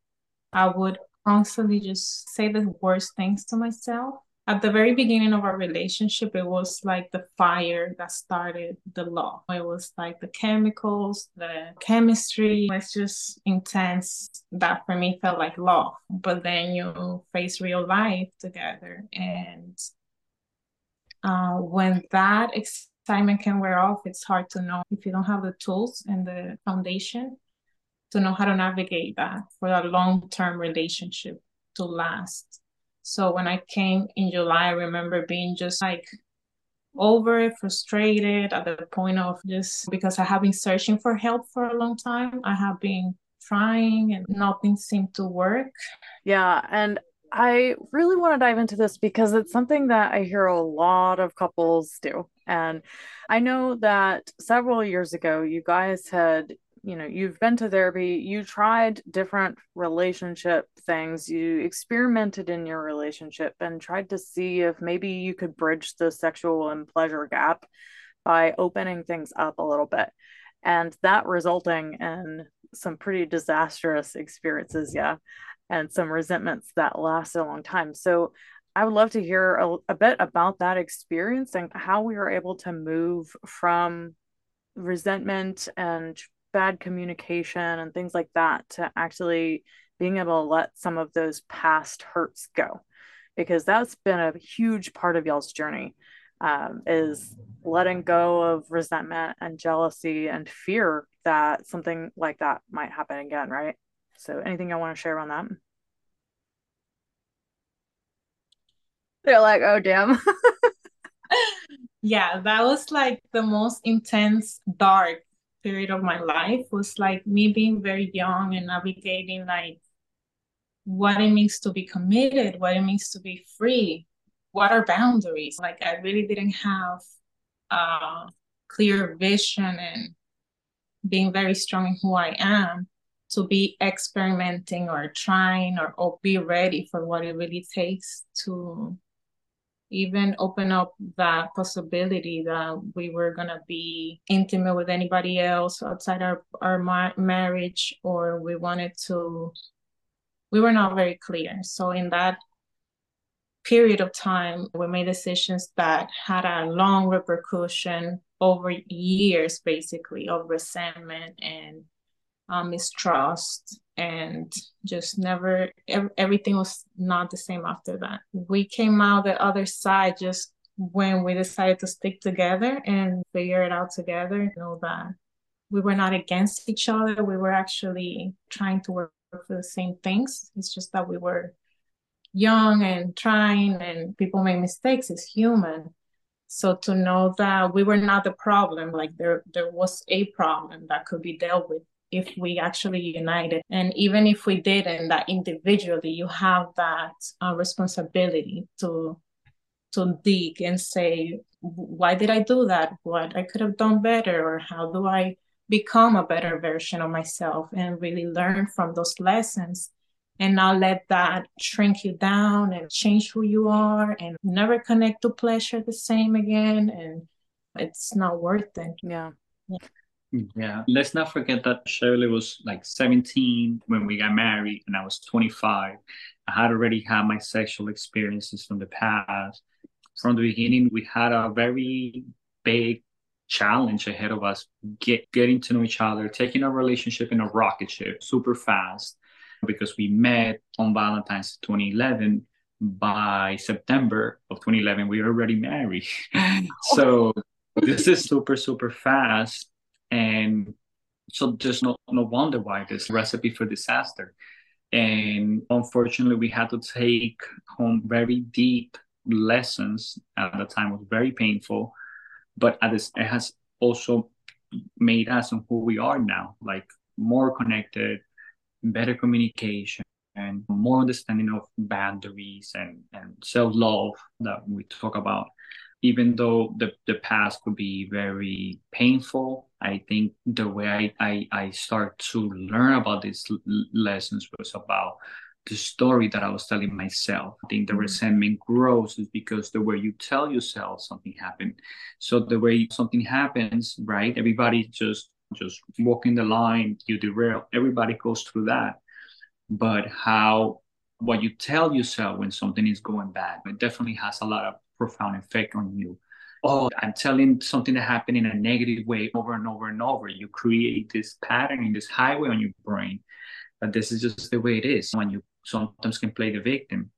I 0.51 0.67
would 0.67 0.99
constantly 1.25 1.79
just 1.79 2.29
say 2.29 2.51
the 2.51 2.73
worst 2.81 3.15
things 3.15 3.45
to 3.45 3.57
myself. 3.57 4.15
At 4.45 4.61
the 4.61 4.71
very 4.71 4.93
beginning 4.93 5.31
of 5.31 5.45
our 5.45 5.55
relationship, 5.55 6.35
it 6.35 6.45
was 6.45 6.81
like 6.83 7.09
the 7.11 7.25
fire 7.37 7.95
that 7.97 8.11
started 8.11 8.75
the 8.93 9.05
love. 9.05 9.41
It 9.49 9.63
was 9.63 9.93
like 9.97 10.19
the 10.19 10.27
chemicals, 10.27 11.29
the 11.37 11.69
chemistry. 11.79 12.67
It's 12.69 12.91
just 12.91 13.39
intense. 13.45 14.43
That 14.51 14.81
for 14.85 14.95
me 14.95 15.19
felt 15.21 15.39
like 15.39 15.57
love. 15.57 15.93
But 16.09 16.43
then 16.43 16.73
you 16.73 17.23
face 17.31 17.61
real 17.61 17.87
life 17.87 18.27
together. 18.39 19.05
And 19.13 19.77
uh, 21.23 21.59
when 21.59 22.03
that 22.11 22.51
excitement 22.53 23.41
can 23.41 23.59
wear 23.59 23.79
off, 23.79 24.01
it's 24.03 24.25
hard 24.25 24.49
to 24.51 24.61
know 24.61 24.83
if 24.91 25.05
you 25.05 25.13
don't 25.13 25.23
have 25.23 25.43
the 25.43 25.53
tools 25.57 26.03
and 26.05 26.27
the 26.27 26.57
foundation 26.65 27.37
to 28.11 28.19
know 28.19 28.33
how 28.33 28.43
to 28.45 28.55
navigate 28.57 29.15
that 29.15 29.43
for 29.59 29.69
a 29.69 29.83
long 29.85 30.29
term 30.29 30.57
relationship 30.57 31.41
to 31.75 31.85
last. 31.85 32.59
So 33.03 33.33
when 33.33 33.47
I 33.47 33.61
came 33.67 34.07
in 34.15 34.31
July, 34.31 34.67
I 34.67 34.71
remember 34.71 35.25
being 35.27 35.55
just 35.55 35.81
like 35.81 36.05
over 36.97 37.39
it, 37.39 37.57
frustrated 37.59 38.53
at 38.53 38.65
the 38.65 38.85
point 38.91 39.19
of 39.19 39.39
just 39.45 39.89
because 39.91 40.19
I 40.19 40.23
have 40.23 40.41
been 40.41 40.53
searching 40.53 40.97
for 40.97 41.15
help 41.15 41.47
for 41.53 41.65
a 41.65 41.77
long 41.77 41.97
time. 41.97 42.41
I 42.43 42.55
have 42.55 42.79
been 42.79 43.15
trying 43.41 44.13
and 44.13 44.25
nothing 44.29 44.77
seemed 44.77 45.13
to 45.15 45.25
work. 45.25 45.71
Yeah. 46.23 46.65
And 46.71 46.99
I 47.31 47.75
really 47.91 48.15
want 48.15 48.35
to 48.35 48.45
dive 48.45 48.59
into 48.59 48.75
this 48.75 48.97
because 48.97 49.33
it's 49.33 49.51
something 49.51 49.87
that 49.87 50.13
I 50.13 50.23
hear 50.23 50.45
a 50.45 50.61
lot 50.61 51.19
of 51.19 51.35
couples 51.35 51.97
do. 52.01 52.29
And 52.45 52.83
I 53.27 53.39
know 53.39 53.75
that 53.77 54.31
several 54.39 54.83
years 54.83 55.13
ago, 55.13 55.41
you 55.41 55.63
guys 55.65 56.07
had 56.07 56.53
you 56.83 56.95
know 56.95 57.05
you've 57.05 57.39
been 57.39 57.55
to 57.57 57.69
therapy 57.69 58.21
you 58.23 58.43
tried 58.43 59.01
different 59.09 59.57
relationship 59.73 60.67
things 60.85 61.29
you 61.29 61.59
experimented 61.59 62.49
in 62.49 62.65
your 62.65 62.81
relationship 62.81 63.53
and 63.59 63.79
tried 63.79 64.09
to 64.09 64.17
see 64.17 64.61
if 64.61 64.81
maybe 64.81 65.09
you 65.09 65.33
could 65.33 65.55
bridge 65.55 65.95
the 65.95 66.11
sexual 66.11 66.69
and 66.69 66.87
pleasure 66.87 67.27
gap 67.31 67.65
by 68.23 68.53
opening 68.57 69.03
things 69.03 69.33
up 69.35 69.59
a 69.59 69.63
little 69.63 69.85
bit. 69.85 70.09
And 70.63 70.95
that 71.01 71.25
resulting 71.25 71.97
in 71.99 72.45
some 72.73 72.97
pretty 72.97 73.25
disastrous 73.25 74.15
experiences 74.15 74.93
yeah 74.95 75.17
and 75.69 75.91
some 75.91 76.11
resentments 76.11 76.71
that 76.75 76.99
lasted 76.99 77.41
a 77.41 77.45
long 77.45 77.63
time. 77.63 77.93
So 77.93 78.33
I 78.75 78.85
would 78.85 78.93
love 78.93 79.11
to 79.11 79.23
hear 79.23 79.55
a, 79.55 79.75
a 79.89 79.95
bit 79.95 80.17
about 80.19 80.59
that 80.59 80.77
experience 80.77 81.55
and 81.55 81.71
how 81.73 82.01
we 82.01 82.15
were 82.15 82.29
able 82.29 82.55
to 82.57 82.71
move 82.71 83.31
from 83.45 84.15
resentment 84.75 85.67
and 85.77 86.17
bad 86.53 86.79
communication 86.79 87.61
and 87.61 87.93
things 87.93 88.13
like 88.13 88.29
that 88.35 88.69
to 88.69 88.91
actually 88.95 89.63
being 89.99 90.17
able 90.17 90.43
to 90.43 90.49
let 90.49 90.69
some 90.75 90.97
of 90.97 91.11
those 91.13 91.41
past 91.41 92.03
hurts 92.03 92.47
go. 92.55 92.81
Because 93.35 93.65
that's 93.65 93.95
been 94.05 94.19
a 94.19 94.37
huge 94.37 94.93
part 94.93 95.15
of 95.15 95.25
y'all's 95.25 95.51
journey 95.51 95.95
um, 96.39 96.83
is 96.85 97.35
letting 97.63 98.03
go 98.03 98.41
of 98.41 98.65
resentment 98.69 99.37
and 99.41 99.57
jealousy 99.57 100.27
and 100.27 100.47
fear 100.49 101.07
that 101.23 101.65
something 101.65 102.11
like 102.17 102.39
that 102.39 102.61
might 102.69 102.91
happen 102.91 103.17
again 103.17 103.49
right? 103.49 103.75
So 104.17 104.39
anything 104.39 104.71
i 104.71 104.75
want 104.75 104.95
to 104.95 105.01
share 105.01 105.17
on 105.17 105.29
that? 105.29 105.45
They're 109.23 109.39
like 109.39 109.61
oh 109.63 109.79
damn. 109.79 110.19
Yeah 112.05 112.41
that 112.41 112.63
was 112.63 112.91
like 112.91 113.21
the 113.31 113.41
most 113.41 113.79
intense 113.85 114.59
dark 114.75 115.19
period 115.63 115.89
of 115.89 116.03
my 116.03 116.19
life 116.19 116.65
was 116.71 116.99
like 116.99 117.25
me 117.25 117.53
being 117.53 117.81
very 117.81 118.11
young 118.13 118.55
and 118.55 118.67
navigating 118.67 119.45
like 119.45 119.79
what 120.85 121.21
it 121.21 121.31
means 121.31 121.59
to 121.59 121.71
be 121.71 121.83
committed, 121.83 122.59
what 122.59 122.75
it 122.75 122.81
means 122.81 123.09
to 123.11 123.19
be 123.19 123.45
free, 123.57 124.05
what 124.51 124.71
are 124.71 124.85
boundaries. 124.85 125.57
Like 125.59 125.83
I 125.85 125.95
really 125.95 126.27
didn't 126.27 126.51
have 126.51 126.99
a 127.71 128.29
clear 128.67 129.15
vision 129.19 129.63
and 129.79 130.15
being 131.07 131.31
very 131.31 131.55
strong 131.55 131.87
in 131.87 131.97
who 132.01 132.15
I 132.15 132.35
am 132.39 132.87
to 133.31 133.47
be 133.47 133.77
experimenting 133.81 134.89
or 134.89 135.11
trying 135.15 135.79
or, 135.79 135.93
or 135.97 136.19
be 136.21 136.37
ready 136.37 136.87
for 136.91 137.05
what 137.05 137.25
it 137.25 137.35
really 137.35 137.65
takes 137.73 138.23
to 138.45 138.97
even 139.93 140.35
open 140.39 140.71
up 140.71 140.93
that 141.17 141.53
possibility 141.55 142.43
that 142.43 142.81
we 142.95 143.11
were 143.11 143.31
going 143.33 143.47
to 143.47 143.61
be 143.67 144.19
intimate 144.27 144.75
with 144.75 144.89
anybody 144.89 145.39
else 145.39 145.83
outside 145.83 146.21
our, 146.21 146.43
our 146.61 146.79
ma- 146.79 147.13
marriage 147.15 147.95
or 148.03 148.41
we 148.41 148.55
wanted 148.55 148.91
to 149.05 149.53
we 150.51 150.59
were 150.61 150.71
not 150.71 150.95
very 150.95 151.15
clear. 151.15 151.59
So 151.63 151.91
in 151.91 152.11
that 152.11 152.37
period 153.63 154.01
of 154.01 154.13
time 154.13 154.67
we 154.73 154.87
made 154.87 155.05
decisions 155.05 155.69
that 155.77 156.09
had 156.25 156.45
a 156.45 156.65
long 156.65 157.07
repercussion 157.07 158.19
over 158.41 158.71
years 158.71 159.59
basically 159.59 160.27
of 160.27 160.49
resentment 160.49 161.39
and 161.41 161.83
um, 162.49 162.69
mistrust 162.69 163.79
and 163.97 164.51
just 164.85 165.19
never 165.19 165.69
everything 166.17 166.57
was 166.57 166.85
not 166.97 167.29
the 167.29 167.37
same 167.37 167.65
after 167.65 167.97
that. 167.97 168.21
We 168.31 168.65
came 168.65 169.01
out 169.01 169.25
the 169.25 169.41
other 169.41 169.65
side 169.65 170.15
just 170.19 170.51
when 170.77 171.23
we 171.23 171.33
decided 171.35 171.79
to 171.79 171.87
stick 171.87 172.19
together 172.19 172.81
and 172.85 173.23
figure 173.31 173.63
it 173.63 173.71
out 173.71 173.91
together 173.91 174.51
know 174.57 174.79
that 174.81 175.13
we 175.69 175.81
were 175.81 175.95
not 175.95 176.13
against 176.13 176.69
each 176.69 176.87
other. 176.89 177.23
We 177.23 177.37
were 177.37 177.51
actually 177.51 178.33
trying 178.49 178.81
to 178.81 178.91
work 178.91 179.11
for 179.47 179.57
the 179.57 179.63
same 179.63 179.95
things. 180.03 180.51
It's 180.55 180.73
just 180.73 180.91
that 180.93 181.07
we 181.07 181.17
were 181.17 181.55
young 182.33 182.83
and 182.83 183.15
trying 183.15 183.81
and 183.81 184.17
people 184.17 184.43
make 184.43 184.59
mistakes. 184.59 185.09
It's 185.09 185.25
human. 185.25 185.93
So 186.47 186.75
to 186.75 186.93
know 186.93 187.33
that 187.39 187.73
we 187.73 187.81
were 187.83 187.97
not 187.97 188.23
the 188.23 188.33
problem 188.33 188.91
like 188.91 189.17
there 189.17 189.43
there 189.51 189.71
was 189.71 190.03
a 190.07 190.25
problem 190.25 190.85
that 190.89 191.05
could 191.05 191.21
be 191.21 191.37
dealt 191.37 191.69
with 191.69 191.81
if 192.13 192.33
we 192.37 192.59
actually 192.59 193.01
united. 193.01 193.61
And 193.69 193.93
even 193.95 194.27
if 194.27 194.45
we 194.45 194.61
didn't, 194.61 195.09
that 195.09 195.29
individually, 195.29 196.11
you 196.11 196.27
have 196.27 196.67
that 196.77 197.13
uh, 197.41 197.55
responsibility 197.55 198.67
to 198.79 199.19
to 199.93 200.17
dig 200.23 200.59
and 200.61 200.81
say, 200.81 201.39
why 201.61 202.15
did 202.15 202.29
I 202.29 202.39
do 202.39 202.65
that? 202.65 202.93
What 203.03 203.35
I 203.37 203.43
could 203.43 203.61
have 203.61 203.77
done 203.77 204.01
better, 204.01 204.43
or 204.43 204.59
how 204.59 204.91
do 204.91 205.05
I 205.05 205.37
become 205.69 206.15
a 206.15 206.25
better 206.25 206.59
version 206.59 207.01
of 207.01 207.11
myself 207.11 207.69
and 207.73 208.01
really 208.01 208.25
learn 208.25 208.67
from 208.67 208.93
those 208.93 209.15
lessons 209.19 209.91
and 210.39 210.55
not 210.55 210.79
let 210.79 211.05
that 211.09 211.47
shrink 211.59 212.03
you 212.03 212.13
down 212.13 212.73
and 212.73 212.89
change 212.89 213.31
who 213.31 213.43
you 213.43 213.69
are 213.69 214.17
and 214.19 214.35
never 214.43 214.79
connect 214.79 215.21
to 215.21 215.29
pleasure 215.29 215.81
the 215.81 215.93
same 215.93 216.35
again. 216.35 216.89
And 216.89 217.27
it's 217.75 218.15
not 218.15 218.41
worth 218.41 218.77
it. 218.77 218.95
Yeah. 219.03 219.31
yeah. 219.67 219.77
Yeah. 220.55 220.83
Let's 220.87 221.13
not 221.13 221.31
forget 221.31 221.63
that 221.63 221.87
Shirley 221.87 222.27
was 222.27 222.61
like 222.65 222.85
17 222.85 223.81
when 223.85 224.07
we 224.07 224.17
got 224.17 224.33
married, 224.33 224.83
and 224.87 224.97
I 224.97 225.03
was 225.03 225.19
25. 225.19 225.97
I 226.47 226.51
had 226.51 226.71
already 226.71 227.01
had 227.07 227.23
my 227.23 227.37
sexual 227.37 227.87
experiences 227.87 228.65
from 228.65 228.79
the 228.79 228.87
past. 228.87 229.61
from 230.19 230.35
the 230.35 230.41
beginning, 230.41 230.89
we 230.91 231.07
had 231.11 231.31
a 231.31 231.49
very 231.49 232.23
big 232.63 233.03
challenge 233.47 234.07
ahead 234.07 234.31
of 234.31 234.43
us 234.43 234.67
get, 234.99 235.31
getting 235.31 235.61
to 235.61 235.73
know 235.73 235.83
each 235.83 236.01
other, 236.01 236.27
taking 236.27 236.63
our 236.63 236.71
relationship 236.71 237.31
in 237.31 237.39
a 237.39 237.47
rocket 237.47 237.91
ship 237.91 238.23
super 238.23 238.55
fast 238.55 239.17
because 239.65 239.95
we 239.97 240.07
met 240.07 240.61
on 240.77 240.93
Valentine's 240.93 241.57
2011. 241.61 242.45
By 242.81 243.55
September 243.55 244.41
of 244.49 244.57
2011, 244.57 245.07
we 245.07 245.21
were 245.21 245.29
already 245.29 245.55
married. 245.55 246.05
so 246.95 247.31
this 247.77 248.09
is 248.09 248.25
super, 248.25 248.57
super 248.57 248.89
fast. 248.89 249.69
And 250.13 250.73
so 251.31 251.57
there's 251.59 251.81
no, 251.81 251.95
no 252.09 252.23
wonder 252.23 252.59
why 252.59 252.85
this 252.87 253.09
recipe 253.09 253.49
for 253.49 253.65
disaster. 253.65 254.33
And 254.91 255.63
unfortunately, 255.69 256.35
we 256.35 256.49
had 256.49 256.69
to 256.69 256.79
take 256.79 257.41
home 257.77 258.03
very 258.05 258.41
deep 258.41 258.97
lessons 259.25 260.19
at 260.37 260.57
the 260.57 260.65
time. 260.65 260.93
It 260.93 260.97
was 260.97 261.07
very 261.09 261.31
painful 261.31 261.93
but 262.57 262.77
at 262.81 262.91
this, 262.91 263.11
it 263.15 263.25
has 263.25 263.53
also 263.79 264.29
made 264.97 265.29
us 265.29 265.51
and 265.51 265.63
who 265.69 265.79
we 265.79 265.97
are 265.97 266.19
now, 266.19 266.55
like 266.61 266.85
more 267.17 267.55
connected, 267.55 268.19
better 268.83 269.15
communication, 269.15 270.03
and 270.35 270.63
more 270.67 271.01
understanding 271.01 271.49
of 271.53 271.67
boundaries 271.77 272.71
and, 272.75 273.01
and 273.13 273.35
self-love 273.43 274.13
that 274.39 274.67
we 274.67 274.83
talk 274.85 275.15
about. 275.15 275.47
Even 276.03 276.35
though 276.35 276.75
the, 276.77 276.91
the 277.07 277.15
past 277.15 277.63
could 277.63 277.75
be 277.75 278.07
very 278.11 278.79
painful, 278.91 279.69
I 279.81 280.03
think 280.07 280.33
the 280.45 280.67
way 280.67 280.87
I, 280.87 281.13
I, 281.19 281.47
I 281.51 281.71
start 281.71 282.19
to 282.31 282.51
learn 282.51 282.93
about 282.93 283.23
these 283.23 283.43
lessons 283.93 284.47
was 284.59 284.75
about 284.75 285.17
the 285.65 285.75
story 285.75 286.27
that 286.27 286.43
I 286.43 286.49
was 286.49 286.67
telling 286.67 286.95
myself. 286.95 287.55
I 287.63 287.67
think 287.69 287.87
the 287.87 287.93
mm-hmm. 287.93 288.01
resentment 288.01 288.59
grows 288.59 289.17
is 289.17 289.27
because 289.29 289.71
the 289.71 289.81
way 289.81 289.97
you 289.97 290.11
tell 290.11 290.51
yourself 290.51 291.01
something 291.01 291.33
happened. 291.39 291.75
So 292.19 292.39
the 292.39 292.59
way 292.59 292.87
something 292.91 293.21
happens, 293.21 293.95
right? 294.03 294.37
Everybody 294.37 294.89
just 294.91 295.29
just 295.55 295.81
walking 295.99 296.35
the 296.35 296.43
line, 296.43 296.97
you 297.05 297.19
derail. 297.19 297.67
Everybody 297.73 298.15
goes 298.15 298.43
through 298.43 298.65
that. 298.65 298.95
But 299.69 300.07
how 300.07 300.81
what 301.19 301.41
you 301.41 301.55
tell 301.55 301.93
yourself 301.93 302.39
when 302.39 302.51
something 302.51 302.85
is 302.87 302.99
going 302.99 303.31
bad, 303.31 303.59
it 303.65 303.79
definitely 303.79 304.15
has 304.15 304.41
a 304.41 304.45
lot 304.45 304.65
of 304.65 304.75
profound 304.97 305.37
effect 305.37 305.75
on 305.75 305.97
you. 305.97 306.17
Oh, 306.63 306.89
I'm 306.99 307.13
telling 307.13 307.59
something 307.59 307.93
that 307.95 308.07
happened 308.07 308.37
in 308.37 308.45
a 308.45 308.53
negative 308.53 309.05
way 309.05 309.29
over 309.35 309.53
and 309.53 309.67
over 309.67 309.89
and 309.89 310.01
over. 310.01 310.29
You 310.29 310.47
create 310.47 311.11
this 311.11 311.37
pattern 311.43 311.83
in 311.85 311.91
this 311.91 312.07
highway 312.07 312.49
on 312.49 312.59
your 312.59 312.71
brain 312.85 313.19
that 313.81 313.91
this 313.91 314.13
is 314.13 314.21
just 314.21 314.49
the 314.49 314.61
way 314.61 314.77
it 314.77 314.85
is. 314.85 315.11
When 315.13 315.29
you 315.29 315.43
sometimes 315.65 316.17
can 316.17 316.31
play 316.31 316.51
the 316.51 316.61
victim. 316.61 317.11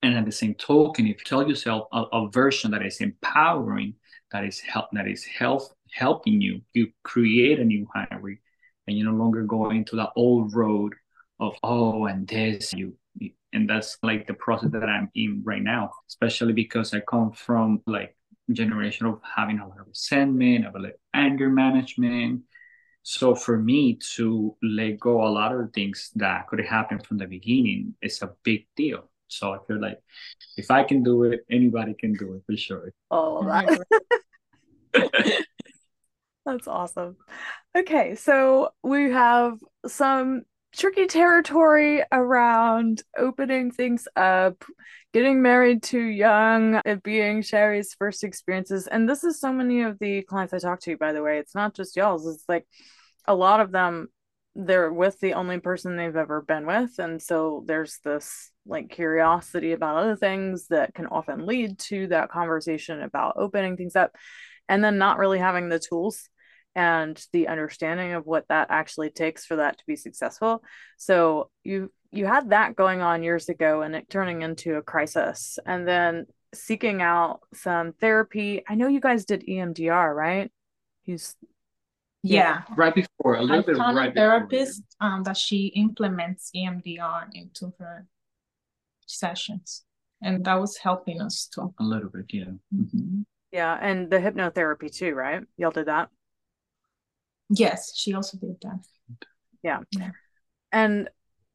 And 0.00 0.16
at 0.16 0.24
the 0.24 0.32
same 0.32 0.54
token, 0.54 1.08
if 1.08 1.18
you 1.18 1.24
tell 1.24 1.48
yourself 1.48 1.88
a, 1.92 2.02
a 2.12 2.30
version 2.30 2.70
that 2.70 2.86
is 2.86 3.00
empowering, 3.00 3.94
that 4.30 4.44
is 4.44 4.60
help, 4.60 4.86
that 4.92 5.08
is 5.08 5.24
health, 5.24 5.74
helping 5.92 6.40
you, 6.40 6.60
you 6.72 6.92
create 7.02 7.58
a 7.58 7.64
new 7.64 7.88
highway, 7.92 8.38
and 8.86 8.96
you 8.96 9.04
no 9.04 9.12
longer 9.12 9.42
go 9.42 9.70
into 9.70 9.96
the 9.96 10.08
old 10.14 10.54
road 10.54 10.94
of 11.40 11.54
oh 11.62 12.06
and 12.06 12.28
this 12.28 12.72
you, 12.72 12.96
and 13.52 13.68
that's 13.68 13.98
like 14.02 14.26
the 14.26 14.34
process 14.34 14.70
that 14.72 14.84
I'm 14.84 15.10
in 15.14 15.42
right 15.44 15.62
now, 15.62 15.90
especially 16.08 16.52
because 16.52 16.94
I 16.94 17.00
come 17.00 17.32
from 17.32 17.82
like 17.86 18.16
generation 18.52 19.06
of 19.06 19.20
having 19.22 19.58
a 19.58 19.66
lot 19.68 19.80
of 19.80 19.86
resentment, 19.86 20.66
of 20.66 20.74
like 20.80 20.98
anger 21.14 21.48
management, 21.48 22.42
so 23.08 23.34
for 23.34 23.56
me 23.56 23.94
to 24.16 24.54
let 24.62 25.00
go 25.00 25.26
a 25.26 25.30
lot 25.30 25.54
of 25.54 25.72
things 25.72 26.10
that 26.16 26.46
could 26.46 26.58
have 26.58 26.68
happened 26.68 27.06
from 27.06 27.16
the 27.16 27.26
beginning 27.26 27.94
is 28.02 28.20
a 28.20 28.32
big 28.42 28.66
deal. 28.76 29.08
So 29.28 29.54
I 29.54 29.58
feel 29.66 29.80
like 29.80 29.98
if 30.58 30.70
I 30.70 30.84
can 30.84 31.02
do 31.02 31.24
it, 31.24 31.40
anybody 31.50 31.94
can 31.94 32.12
do 32.12 32.34
it 32.34 32.42
for 32.44 32.54
sure. 32.54 32.92
Oh, 33.10 33.42
that. 33.46 33.80
that's 36.44 36.68
awesome. 36.68 37.16
Okay, 37.74 38.14
so 38.14 38.74
we 38.82 39.10
have 39.10 39.58
some 39.86 40.42
tricky 40.74 41.06
territory 41.06 42.02
around 42.12 43.02
opening 43.16 43.70
things 43.70 44.06
up, 44.16 44.64
getting 45.12 45.42
married 45.42 45.82
too 45.82 46.04
young, 46.04 46.80
it 46.84 47.02
being 47.02 47.42
Sherry's 47.42 47.94
first 47.98 48.24
experiences. 48.24 48.86
And 48.86 49.08
this 49.08 49.24
is 49.24 49.40
so 49.40 49.52
many 49.52 49.82
of 49.82 49.98
the 49.98 50.22
clients 50.22 50.52
I 50.52 50.58
talk 50.58 50.80
to, 50.80 50.96
by 50.96 51.12
the 51.12 51.22
way. 51.22 51.38
It's 51.38 51.54
not 51.54 51.74
just 51.74 51.96
y'all's, 51.96 52.26
it's 52.26 52.44
like 52.48 52.66
a 53.26 53.34
lot 53.34 53.60
of 53.60 53.72
them 53.72 54.08
they're 54.54 54.92
with 54.92 55.20
the 55.20 55.34
only 55.34 55.60
person 55.60 55.96
they've 55.96 56.16
ever 56.16 56.42
been 56.42 56.66
with 56.66 56.98
and 56.98 57.22
so 57.22 57.62
there's 57.66 58.00
this 58.04 58.50
like 58.66 58.90
curiosity 58.90 59.70
about 59.70 59.96
other 59.96 60.16
things 60.16 60.66
that 60.66 60.92
can 60.94 61.06
often 61.06 61.46
lead 61.46 61.78
to 61.78 62.08
that 62.08 62.28
conversation 62.28 63.00
about 63.00 63.34
opening 63.36 63.76
things 63.76 63.94
up 63.94 64.16
and 64.68 64.82
then 64.82 64.98
not 64.98 65.18
really 65.18 65.38
having 65.38 65.68
the 65.68 65.78
tools 65.78 66.28
and 66.78 67.26
the 67.32 67.48
understanding 67.48 68.12
of 68.12 68.26
what 68.26 68.46
that 68.48 68.68
actually 68.70 69.10
takes 69.10 69.44
for 69.44 69.56
that 69.56 69.78
to 69.78 69.84
be 69.86 69.96
successful 69.96 70.62
so 70.96 71.50
you 71.64 71.92
you 72.10 72.24
had 72.24 72.50
that 72.50 72.76
going 72.76 73.00
on 73.02 73.22
years 73.22 73.48
ago 73.48 73.82
and 73.82 73.94
it 73.94 74.08
turning 74.08 74.42
into 74.42 74.76
a 74.76 74.82
crisis 74.82 75.58
and 75.66 75.86
then 75.86 76.26
seeking 76.54 77.02
out 77.02 77.40
some 77.52 77.92
therapy 77.92 78.62
i 78.68 78.74
know 78.74 78.88
you 78.88 79.00
guys 79.00 79.24
did 79.24 79.44
EMDR 79.46 80.14
right 80.14 80.50
He's 81.08 81.36
yeah. 82.22 82.62
Right 82.76 82.94
before, 82.94 83.36
a 83.36 83.42
little 83.42 83.60
I 83.60 83.62
bit 83.62 83.76
found 83.76 83.96
right 83.96 84.10
a 84.10 84.14
therapist 84.14 84.82
um, 85.00 85.22
that 85.22 85.38
she 85.38 85.68
implements 85.68 86.50
EMDR 86.54 87.28
into 87.32 87.72
her 87.78 88.06
sessions. 89.06 89.84
And 90.20 90.44
that 90.44 90.60
was 90.60 90.76
helping 90.76 91.22
us 91.22 91.48
too. 91.52 91.72
A 91.78 91.82
little 91.82 92.10
bit, 92.10 92.26
yeah. 92.30 92.44
Mm-hmm. 92.74 93.22
Yeah. 93.52 93.78
And 93.80 94.10
the 94.10 94.18
hypnotherapy 94.18 94.94
too, 94.94 95.14
right? 95.14 95.42
Y'all 95.56 95.70
did 95.70 95.86
that? 95.86 96.10
Yes, 97.50 97.96
she 97.96 98.14
also 98.14 98.36
did 98.38 98.56
that. 98.62 98.80
Yeah. 99.62 99.80
yeah. 99.92 100.10
And 100.72 101.08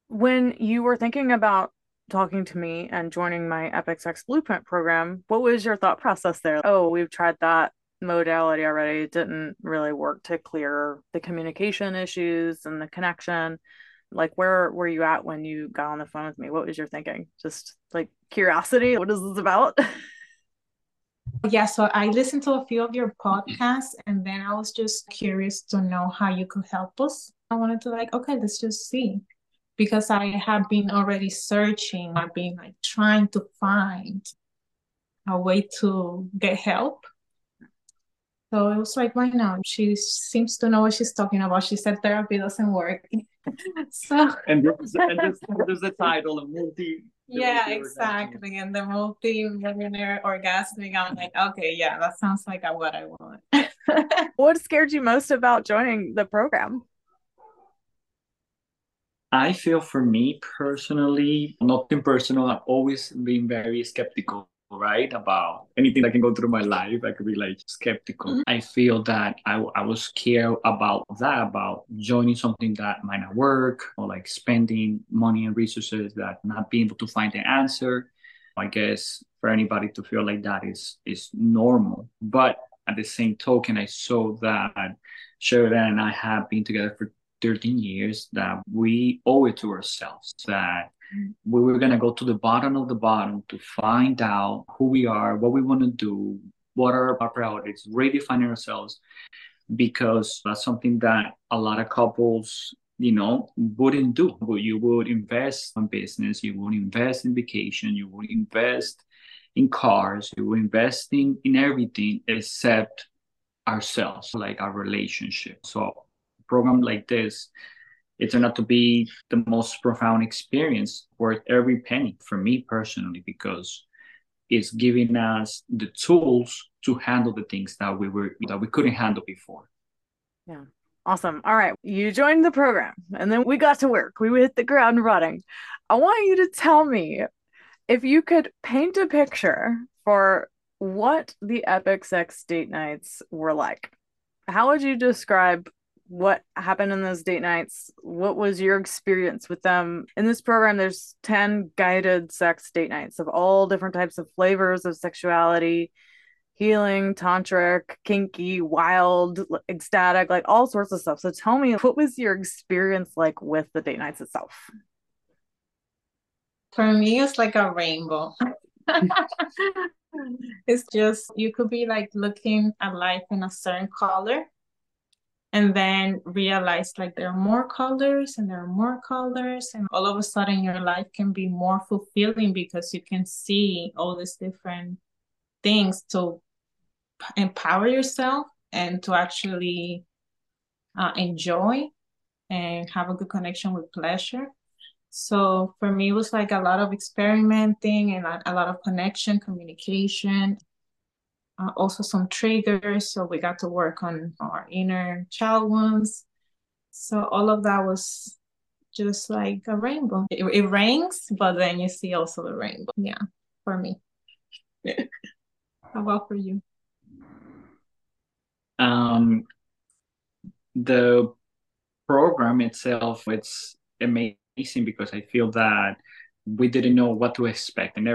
when 0.08 0.56
you 0.60 0.84
were 0.84 0.98
thinking 0.98 1.32
about 1.32 1.72
talking 2.10 2.46
to 2.46 2.58
me 2.58 2.90
and 2.92 3.12
joining 3.12 3.48
my 3.48 3.68
Epic 3.70 4.02
Sex 4.02 4.24
Blueprint 4.28 4.66
program, 4.66 5.24
what 5.28 5.42
was 5.42 5.64
your 5.64 5.78
thought 5.78 6.00
process 6.00 6.40
there? 6.42 6.62
Oh, 6.64 6.90
we've 6.90 7.10
tried 7.10 7.38
that 7.42 7.72
modality 8.02 8.66
already 8.66 9.04
It 9.04 9.12
didn't 9.12 9.56
really 9.62 9.94
work 9.94 10.24
to 10.24 10.38
clear 10.38 11.00
the 11.14 11.20
communication 11.20 11.96
issues 11.96 12.66
and 12.66 12.82
the 12.82 12.88
connection 12.88 13.60
like 14.12 14.32
where 14.36 14.72
were 14.72 14.88
you 14.88 15.04
at 15.04 15.26
when 15.26 15.44
you 15.44 15.70
got 15.70 15.88
on 15.88 16.00
the 16.00 16.06
phone 16.06 16.28
with 16.28 16.38
me 16.38 16.50
what 16.50 16.68
was 16.68 16.78
your 16.78 16.88
thinking 16.88 17.28
just 17.42 17.76
like 17.94 18.10
curiosity 18.30 18.98
what 18.98 19.10
is 19.10 19.20
this 19.22 19.38
about 19.38 19.78
yeah 21.50 21.66
so 21.66 21.90
i 21.94 22.08
listened 22.08 22.42
to 22.42 22.54
a 22.54 22.66
few 22.66 22.84
of 22.84 22.96
your 22.96 23.14
podcasts 23.24 23.96
and 24.08 24.26
then 24.26 24.42
i 24.42 24.54
was 24.54 24.72
just 24.72 25.08
curious 25.10 25.62
to 25.62 25.82
know 25.82 26.10
how 26.10 26.30
you 26.30 26.46
could 26.46 26.66
help 26.72 27.00
us 27.00 27.32
i 27.52 27.56
wanted 27.56 27.82
to 27.82 27.90
like 27.90 28.14
okay 28.14 28.38
let's 28.40 28.60
just 28.60 28.90
see 28.90 29.20
because 29.78 30.10
i 30.10 30.26
have 30.26 30.68
been 30.70 30.90
already 30.90 31.30
searching 31.30 32.14
i've 32.16 32.34
been 32.34 32.56
like 32.56 32.76
trying 32.84 33.28
to 33.28 33.44
find 33.60 34.26
a 35.28 35.38
way 35.38 35.62
to 35.80 36.30
get 36.38 36.58
help 36.58 37.06
so 38.54 38.70
it 38.70 38.78
was 38.78 38.96
like, 38.96 39.16
why 39.16 39.30
not? 39.30 39.66
She 39.66 39.96
seems 39.96 40.60
to 40.60 40.70
know 40.70 40.82
what 40.82 40.94
she's 40.94 41.12
talking 41.12 41.42
about. 41.42 41.64
She 41.64 41.76
said 41.76 41.98
therapy 42.04 42.38
doesn't 42.38 42.72
work. 42.72 43.10
so 43.90 44.30
and 44.48 44.64
there's, 44.64 44.94
and 44.94 45.18
there's, 45.18 45.40
there's 45.66 45.80
the 45.80 45.90
title 45.90 46.38
of 46.38 46.52
multi. 46.52 47.04
Yeah, 47.28 47.70
exactly. 47.70 48.58
And 48.58 48.76
the 48.76 48.86
multi-millionaire 48.86 50.22
orgasmic. 50.24 50.96
I'm 50.96 51.16
like, 51.16 51.32
okay, 51.36 51.74
yeah, 51.76 51.98
that 52.00 52.20
sounds 52.20 52.44
like 52.46 52.64
what 52.64 52.96
I 52.96 53.06
want. 53.06 53.42
what 54.36 54.62
scared 54.62 54.92
you 54.92 55.02
most 55.02 55.32
about 55.32 55.66
joining 55.66 56.16
the 56.16 56.26
program? 56.26 56.84
I 59.32 59.54
feel 59.54 59.82
for 59.82 60.06
me 60.06 60.40
personally, 60.58 61.58
nothing 61.60 62.04
personal. 62.04 62.48
I've 62.48 62.62
always 62.68 63.10
been 63.10 63.48
very 63.48 63.84
skeptical 63.84 64.48
right? 64.78 65.12
About 65.14 65.68
anything 65.78 66.04
that 66.04 66.12
can 66.12 66.22
go 66.22 66.34
through 66.34 66.50
my 66.50 66.62
life, 66.62 67.04
I 67.04 67.12
could 67.12 67.26
be 67.26 67.36
like 67.36 67.60
skeptical. 67.68 68.32
Mm-hmm. 68.32 68.42
I 68.48 68.60
feel 68.60 69.04
that 69.04 69.38
I, 69.46 69.64
I 69.76 69.82
was 69.84 70.04
scared 70.04 70.56
about 70.66 71.06
that, 71.20 71.44
about 71.44 71.86
joining 71.98 72.36
something 72.36 72.74
that 72.76 73.04
might 73.04 73.22
not 73.22 73.36
work 73.36 73.86
or 73.98 74.08
like 74.08 74.28
spending 74.28 75.02
money 75.10 75.46
and 75.46 75.56
resources 75.56 76.14
that 76.16 76.44
not 76.44 76.70
being 76.70 76.86
able 76.86 76.98
to 76.98 77.08
find 77.08 77.32
the 77.32 77.48
answer. 77.48 78.12
I 78.56 78.68
guess 78.68 79.24
for 79.42 79.50
anybody 79.50 79.90
to 79.90 80.04
feel 80.04 80.26
like 80.26 80.44
that 80.44 80.64
is 80.64 80.98
is 81.06 81.30
normal. 81.34 82.10
But 82.22 82.58
at 82.88 82.96
the 82.96 83.04
same 83.04 83.36
token, 83.36 83.78
I 83.78 83.86
saw 83.86 84.36
that 84.38 84.96
Sherilet 85.42 85.90
and 85.90 86.00
I 86.00 86.12
have 86.12 86.50
been 86.50 86.64
together 86.64 86.96
for 86.98 87.12
13 87.42 87.78
years, 87.78 88.30
that 88.32 88.62
we 88.72 89.22
owe 89.26 89.46
it 89.46 89.58
to 89.58 89.72
ourselves 89.72 90.34
that 90.48 90.92
we 91.46 91.62
were 91.62 91.78
going 91.78 91.92
to 91.92 91.98
go 91.98 92.12
to 92.14 92.26
the 92.26 92.34
bottom 92.34 92.76
of 92.76 92.88
the 92.88 92.96
bottom 92.96 93.44
to 93.50 93.60
find 93.60 94.22
out 94.22 94.66
who 94.78 94.86
we 94.86 95.06
are, 95.06 95.38
what 95.38 95.52
we 95.52 95.62
want 95.62 95.82
to 95.82 95.88
do, 95.88 96.40
what 96.76 96.94
are 96.94 97.22
our 97.22 97.30
priorities, 97.30 97.88
redefining 97.92 98.50
ourselves, 98.50 99.00
because 99.76 100.42
that's 100.44 100.64
something 100.64 101.00
that 101.00 101.34
a 101.52 101.58
lot 101.58 101.80
of 101.80 101.90
couples, 101.90 102.74
you 102.98 103.12
know, 103.12 103.50
wouldn't 103.56 104.16
do. 104.16 104.38
You 104.50 104.78
would 104.80 105.08
invest 105.08 105.74
in 105.78 105.88
business, 105.88 106.44
you 106.44 106.60
would 106.60 106.74
invest 106.74 107.26
in 107.26 107.36
vacation, 107.36 107.96
you 107.96 108.08
would 108.08 108.30
invest 108.30 109.04
in 109.56 109.70
cars, 109.70 110.32
we 110.36 110.44
were 110.44 110.58
investing 110.58 111.38
in 111.44 111.56
everything 111.56 112.22
except 112.28 113.08
ourselves, 113.68 114.32
like 114.34 114.60
our 114.60 114.72
relationship. 114.72 115.60
So 115.64 116.06
a 116.40 116.44
program 116.48 116.82
like 116.82 117.08
this, 117.08 117.50
it 118.24 118.32
turned 118.32 118.46
out 118.46 118.56
to 118.56 118.62
be 118.62 119.10
the 119.30 119.44
most 119.48 119.82
profound 119.82 120.24
experience 120.24 121.08
worth 121.18 121.42
every 121.50 121.82
penny 121.82 122.16
for 122.24 122.38
me 122.38 122.66
personally, 122.68 123.22
because 123.26 123.86
it's 124.50 124.72
giving 124.72 125.16
us 125.18 125.64
the 125.68 125.88
tools 125.88 126.70
to 126.86 126.96
handle 126.96 127.34
the 127.34 127.44
things 127.44 127.76
that 127.82 128.00
we 128.00 128.08
were 128.08 128.38
that 128.48 128.60
we 128.60 128.68
couldn't 128.68 128.94
handle 128.94 129.24
before. 129.28 129.70
Yeah. 130.48 130.66
Awesome. 131.06 131.42
All 131.44 131.56
right. 131.56 131.76
You 131.84 132.14
joined 132.14 132.46
the 132.46 132.52
program 132.52 132.94
and 133.14 133.30
then 133.30 133.44
we 133.44 133.58
got 133.58 133.80
to 133.80 133.90
work. 133.90 134.22
We 134.22 134.40
hit 134.40 134.56
the 134.56 134.64
ground 134.64 135.04
running. 135.04 135.44
I 135.90 135.96
want 135.96 136.28
you 136.28 136.36
to 136.38 136.50
tell 136.50 136.86
me 136.86 137.26
if 137.90 138.06
you 138.06 138.22
could 138.22 138.52
paint 138.62 138.96
a 138.96 139.08
picture 139.08 139.78
for 140.06 140.48
what 140.80 141.36
the 141.42 141.66
Epic 141.68 142.06
Sex 142.06 142.46
date 142.46 142.70
nights 142.70 143.22
were 143.32 143.54
like. 143.54 143.92
How 144.48 144.70
would 144.70 144.82
you 144.82 144.96
describe 144.96 145.70
what 146.14 146.44
happened 146.56 146.92
in 146.92 147.02
those 147.02 147.24
date 147.24 147.42
nights? 147.42 147.90
What 148.04 148.38
was 148.38 148.62
your 148.62 148.78
experience 148.78 149.50
with 149.50 149.64
them? 149.64 150.06
In 150.16 150.28
this 150.28 150.42
program, 150.42 150.78
there's 150.78 151.16
10 151.24 151.72
guided 151.76 152.32
sex 152.32 152.70
date 152.72 152.92
nights 152.92 153.18
of 153.18 153.28
all 153.28 153.66
different 153.66 153.96
types 153.96 154.20
of 154.20 154.30
flavors 154.36 154.86
of 154.86 154.96
sexuality 154.96 155.92
healing, 156.56 157.16
tantric, 157.16 157.96
kinky, 158.04 158.62
wild, 158.62 159.40
ecstatic, 159.68 160.30
like 160.30 160.46
all 160.48 160.68
sorts 160.68 160.92
of 160.92 161.02
stuff. 161.02 161.20
So 161.20 161.32
tell 161.32 161.58
me, 161.58 161.74
what 161.74 161.98
was 161.98 162.20
your 162.20 162.34
experience 162.34 163.14
like 163.16 163.42
with 163.42 163.66
the 163.74 163.82
date 163.82 163.98
nights 163.98 164.22
itself? 164.22 164.70
For 166.74 166.94
me, 166.94 167.22
it's 167.22 167.40
like 167.40 167.56
a 167.56 167.72
rainbow. 167.72 168.36
it's 170.68 170.84
just, 170.94 171.32
you 171.36 171.52
could 171.52 171.72
be 171.72 171.88
like 171.88 172.12
looking 172.14 172.72
at 172.80 172.94
life 172.94 173.24
in 173.32 173.42
a 173.42 173.50
certain 173.50 173.90
color 173.98 174.46
and 175.54 175.76
then 175.76 176.20
realize 176.26 176.94
like 176.98 177.16
there 177.16 177.30
are 177.30 177.38
more 177.38 177.68
colors 177.68 178.40
and 178.40 178.50
there 178.50 178.64
are 178.64 178.68
more 178.68 179.00
colors 179.08 179.70
and 179.76 179.88
all 179.92 180.08
of 180.08 180.18
a 180.18 180.24
sudden 180.24 180.64
your 180.64 180.82
life 180.82 181.06
can 181.14 181.32
be 181.32 181.48
more 181.48 181.80
fulfilling 181.88 182.52
because 182.52 182.92
you 182.92 183.02
can 183.02 183.24
see 183.24 183.94
all 183.96 184.18
these 184.18 184.36
different 184.36 184.98
things 185.62 186.02
to 186.10 186.42
empower 187.38 187.88
yourself 187.88 188.48
and 188.72 189.04
to 189.04 189.14
actually 189.14 190.04
uh, 190.98 191.12
enjoy 191.16 191.84
and 192.50 192.90
have 192.90 193.12
a 193.12 193.14
good 193.14 193.30
connection 193.30 193.74
with 193.74 193.94
pleasure. 193.94 194.48
So 195.12 195.76
for 195.80 195.92
me, 195.92 196.10
it 196.10 196.14
was 196.14 196.34
like 196.34 196.52
a 196.52 196.60
lot 196.60 196.80
of 196.80 196.92
experimenting 196.92 198.16
and 198.16 198.26
a, 198.26 198.54
lot 198.54 198.68
of 198.68 198.82
connection, 198.84 199.40
communication, 199.40 200.58
uh, 201.60 201.72
also 201.78 202.04
some 202.04 202.28
triggers. 202.28 203.12
So 203.12 203.26
we 203.26 203.40
got 203.40 203.60
to 203.60 203.68
work 203.68 204.04
on 204.04 204.34
our 204.40 204.68
inner 204.72 205.28
child 205.30 205.70
wounds. 205.70 206.26
So 206.92 207.26
all 207.26 207.50
of 207.50 207.64
that 207.64 207.86
was 207.86 208.38
just 208.96 209.30
like 209.30 209.62
a 209.68 209.76
rainbow. 209.76 210.28
It, 210.30 210.46
it 210.46 210.68
rains, 210.68 211.28
but 211.38 211.54
then 211.54 211.80
you 211.80 211.90
see 211.90 212.14
also 212.14 212.44
the 212.44 212.54
rainbow. 212.54 212.92
Yeah, 212.96 213.18
for 213.64 213.78
me. 213.78 214.00
How 214.86 216.02
about 216.02 216.28
for 216.28 216.36
you? 216.36 216.62
Um, 218.80 219.46
the 220.76 221.34
program 222.08 222.62
itself, 222.62 223.28
it's 223.28 223.76
amazing 224.02 224.86
because 224.86 225.14
I 225.14 225.22
feel 225.22 225.52
that 225.52 225.98
we 226.46 226.68
didn't 226.68 226.96
know 226.96 227.12
what 227.14 227.36
to 227.36 227.46
expect. 227.46 227.98
and 227.98 228.08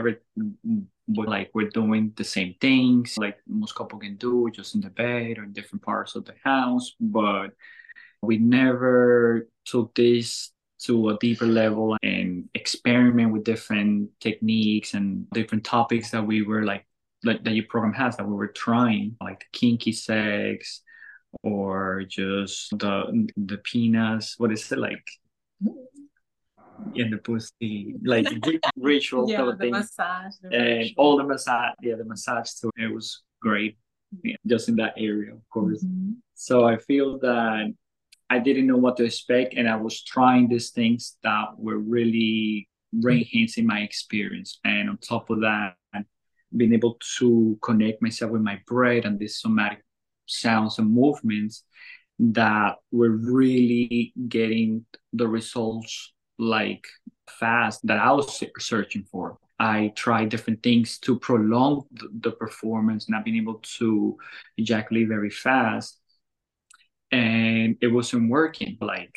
never 1.08 1.28
like 1.28 1.50
we're 1.54 1.70
doing 1.70 2.12
the 2.16 2.24
same 2.24 2.54
things 2.60 3.16
like 3.18 3.38
most 3.46 3.74
couple 3.74 3.98
can 3.98 4.16
do 4.16 4.50
just 4.54 4.74
in 4.74 4.80
the 4.80 4.90
bed 4.90 5.38
or 5.38 5.44
in 5.44 5.52
different 5.52 5.82
parts 5.82 6.14
of 6.14 6.24
the 6.24 6.34
house, 6.44 6.94
but 7.00 7.48
we 8.22 8.38
never 8.38 9.48
took 9.64 9.94
this 9.94 10.52
to 10.80 11.08
a 11.08 11.18
deeper 11.18 11.46
level 11.46 11.96
and 12.02 12.48
experiment 12.54 13.32
with 13.32 13.44
different 13.44 14.10
techniques 14.20 14.94
and 14.94 15.28
different 15.30 15.64
topics 15.64 16.10
that 16.10 16.24
we 16.24 16.42
were 16.42 16.64
like 16.64 16.86
like 17.24 17.42
that 17.42 17.54
your 17.54 17.64
program 17.68 17.92
has 17.92 18.16
that 18.16 18.28
we 18.28 18.34
were 18.34 18.48
trying, 18.48 19.16
like 19.20 19.40
the 19.40 19.58
kinky 19.58 19.92
sex 19.92 20.82
or 21.42 22.04
just 22.08 22.70
the 22.78 23.28
the 23.36 23.58
penis. 23.58 24.34
What 24.38 24.52
is 24.52 24.70
it 24.70 24.78
like? 24.78 25.04
In 26.94 27.10
the 27.10 27.18
pussy, 27.18 27.94
like 28.04 28.26
ritual 28.76 29.30
yeah, 29.30 29.50
the 29.58 29.70
massage, 29.70 30.34
the 30.42 30.54
and 30.54 30.90
all 30.96 31.16
the 31.16 31.24
massage, 31.24 31.74
yeah, 31.82 31.94
the 31.96 32.04
massage 32.04 32.50
too. 32.52 32.70
It 32.76 32.92
was 32.92 33.22
great, 33.40 33.76
yeah, 34.22 34.36
just 34.46 34.68
in 34.68 34.76
that 34.76 34.94
area, 34.96 35.32
of 35.32 35.48
course. 35.50 35.84
Mm-hmm. 35.84 36.12
So 36.34 36.66
I 36.66 36.76
feel 36.76 37.18
that 37.20 37.74
I 38.30 38.38
didn't 38.38 38.66
know 38.66 38.76
what 38.76 38.96
to 38.98 39.04
expect, 39.04 39.54
and 39.54 39.68
I 39.68 39.76
was 39.76 40.02
trying 40.02 40.48
these 40.48 40.70
things 40.70 41.16
that 41.22 41.48
were 41.56 41.78
really 41.78 42.68
enhancing 42.94 43.66
my 43.66 43.80
experience. 43.80 44.60
And 44.64 44.88
on 44.88 44.98
top 44.98 45.30
of 45.30 45.40
that, 45.40 45.74
being 46.56 46.72
able 46.72 46.98
to 47.18 47.58
connect 47.62 48.02
myself 48.02 48.32
with 48.32 48.42
my 48.42 48.60
breath 48.66 49.04
and 49.04 49.18
these 49.18 49.40
somatic 49.40 49.84
sounds 50.26 50.78
and 50.78 50.90
movements 50.90 51.64
that 52.18 52.76
were 52.90 53.10
really 53.10 54.12
getting 54.28 54.84
the 55.12 55.28
results 55.28 56.12
like 56.38 56.86
fast 57.28 57.86
that 57.86 57.98
I 57.98 58.12
was 58.12 58.40
searching 58.58 59.04
for. 59.10 59.38
I 59.58 59.92
tried 59.96 60.28
different 60.28 60.62
things 60.62 60.98
to 61.00 61.18
prolong 61.18 61.84
the, 61.92 62.30
performance, 62.30 63.08
not 63.08 63.24
being 63.24 63.36
able 63.36 63.60
to 63.78 64.16
ejaculate 64.56 65.08
very 65.08 65.30
fast. 65.30 65.98
And 67.10 67.76
it 67.80 67.88
wasn't 67.88 68.30
working. 68.30 68.78
Like 68.80 69.16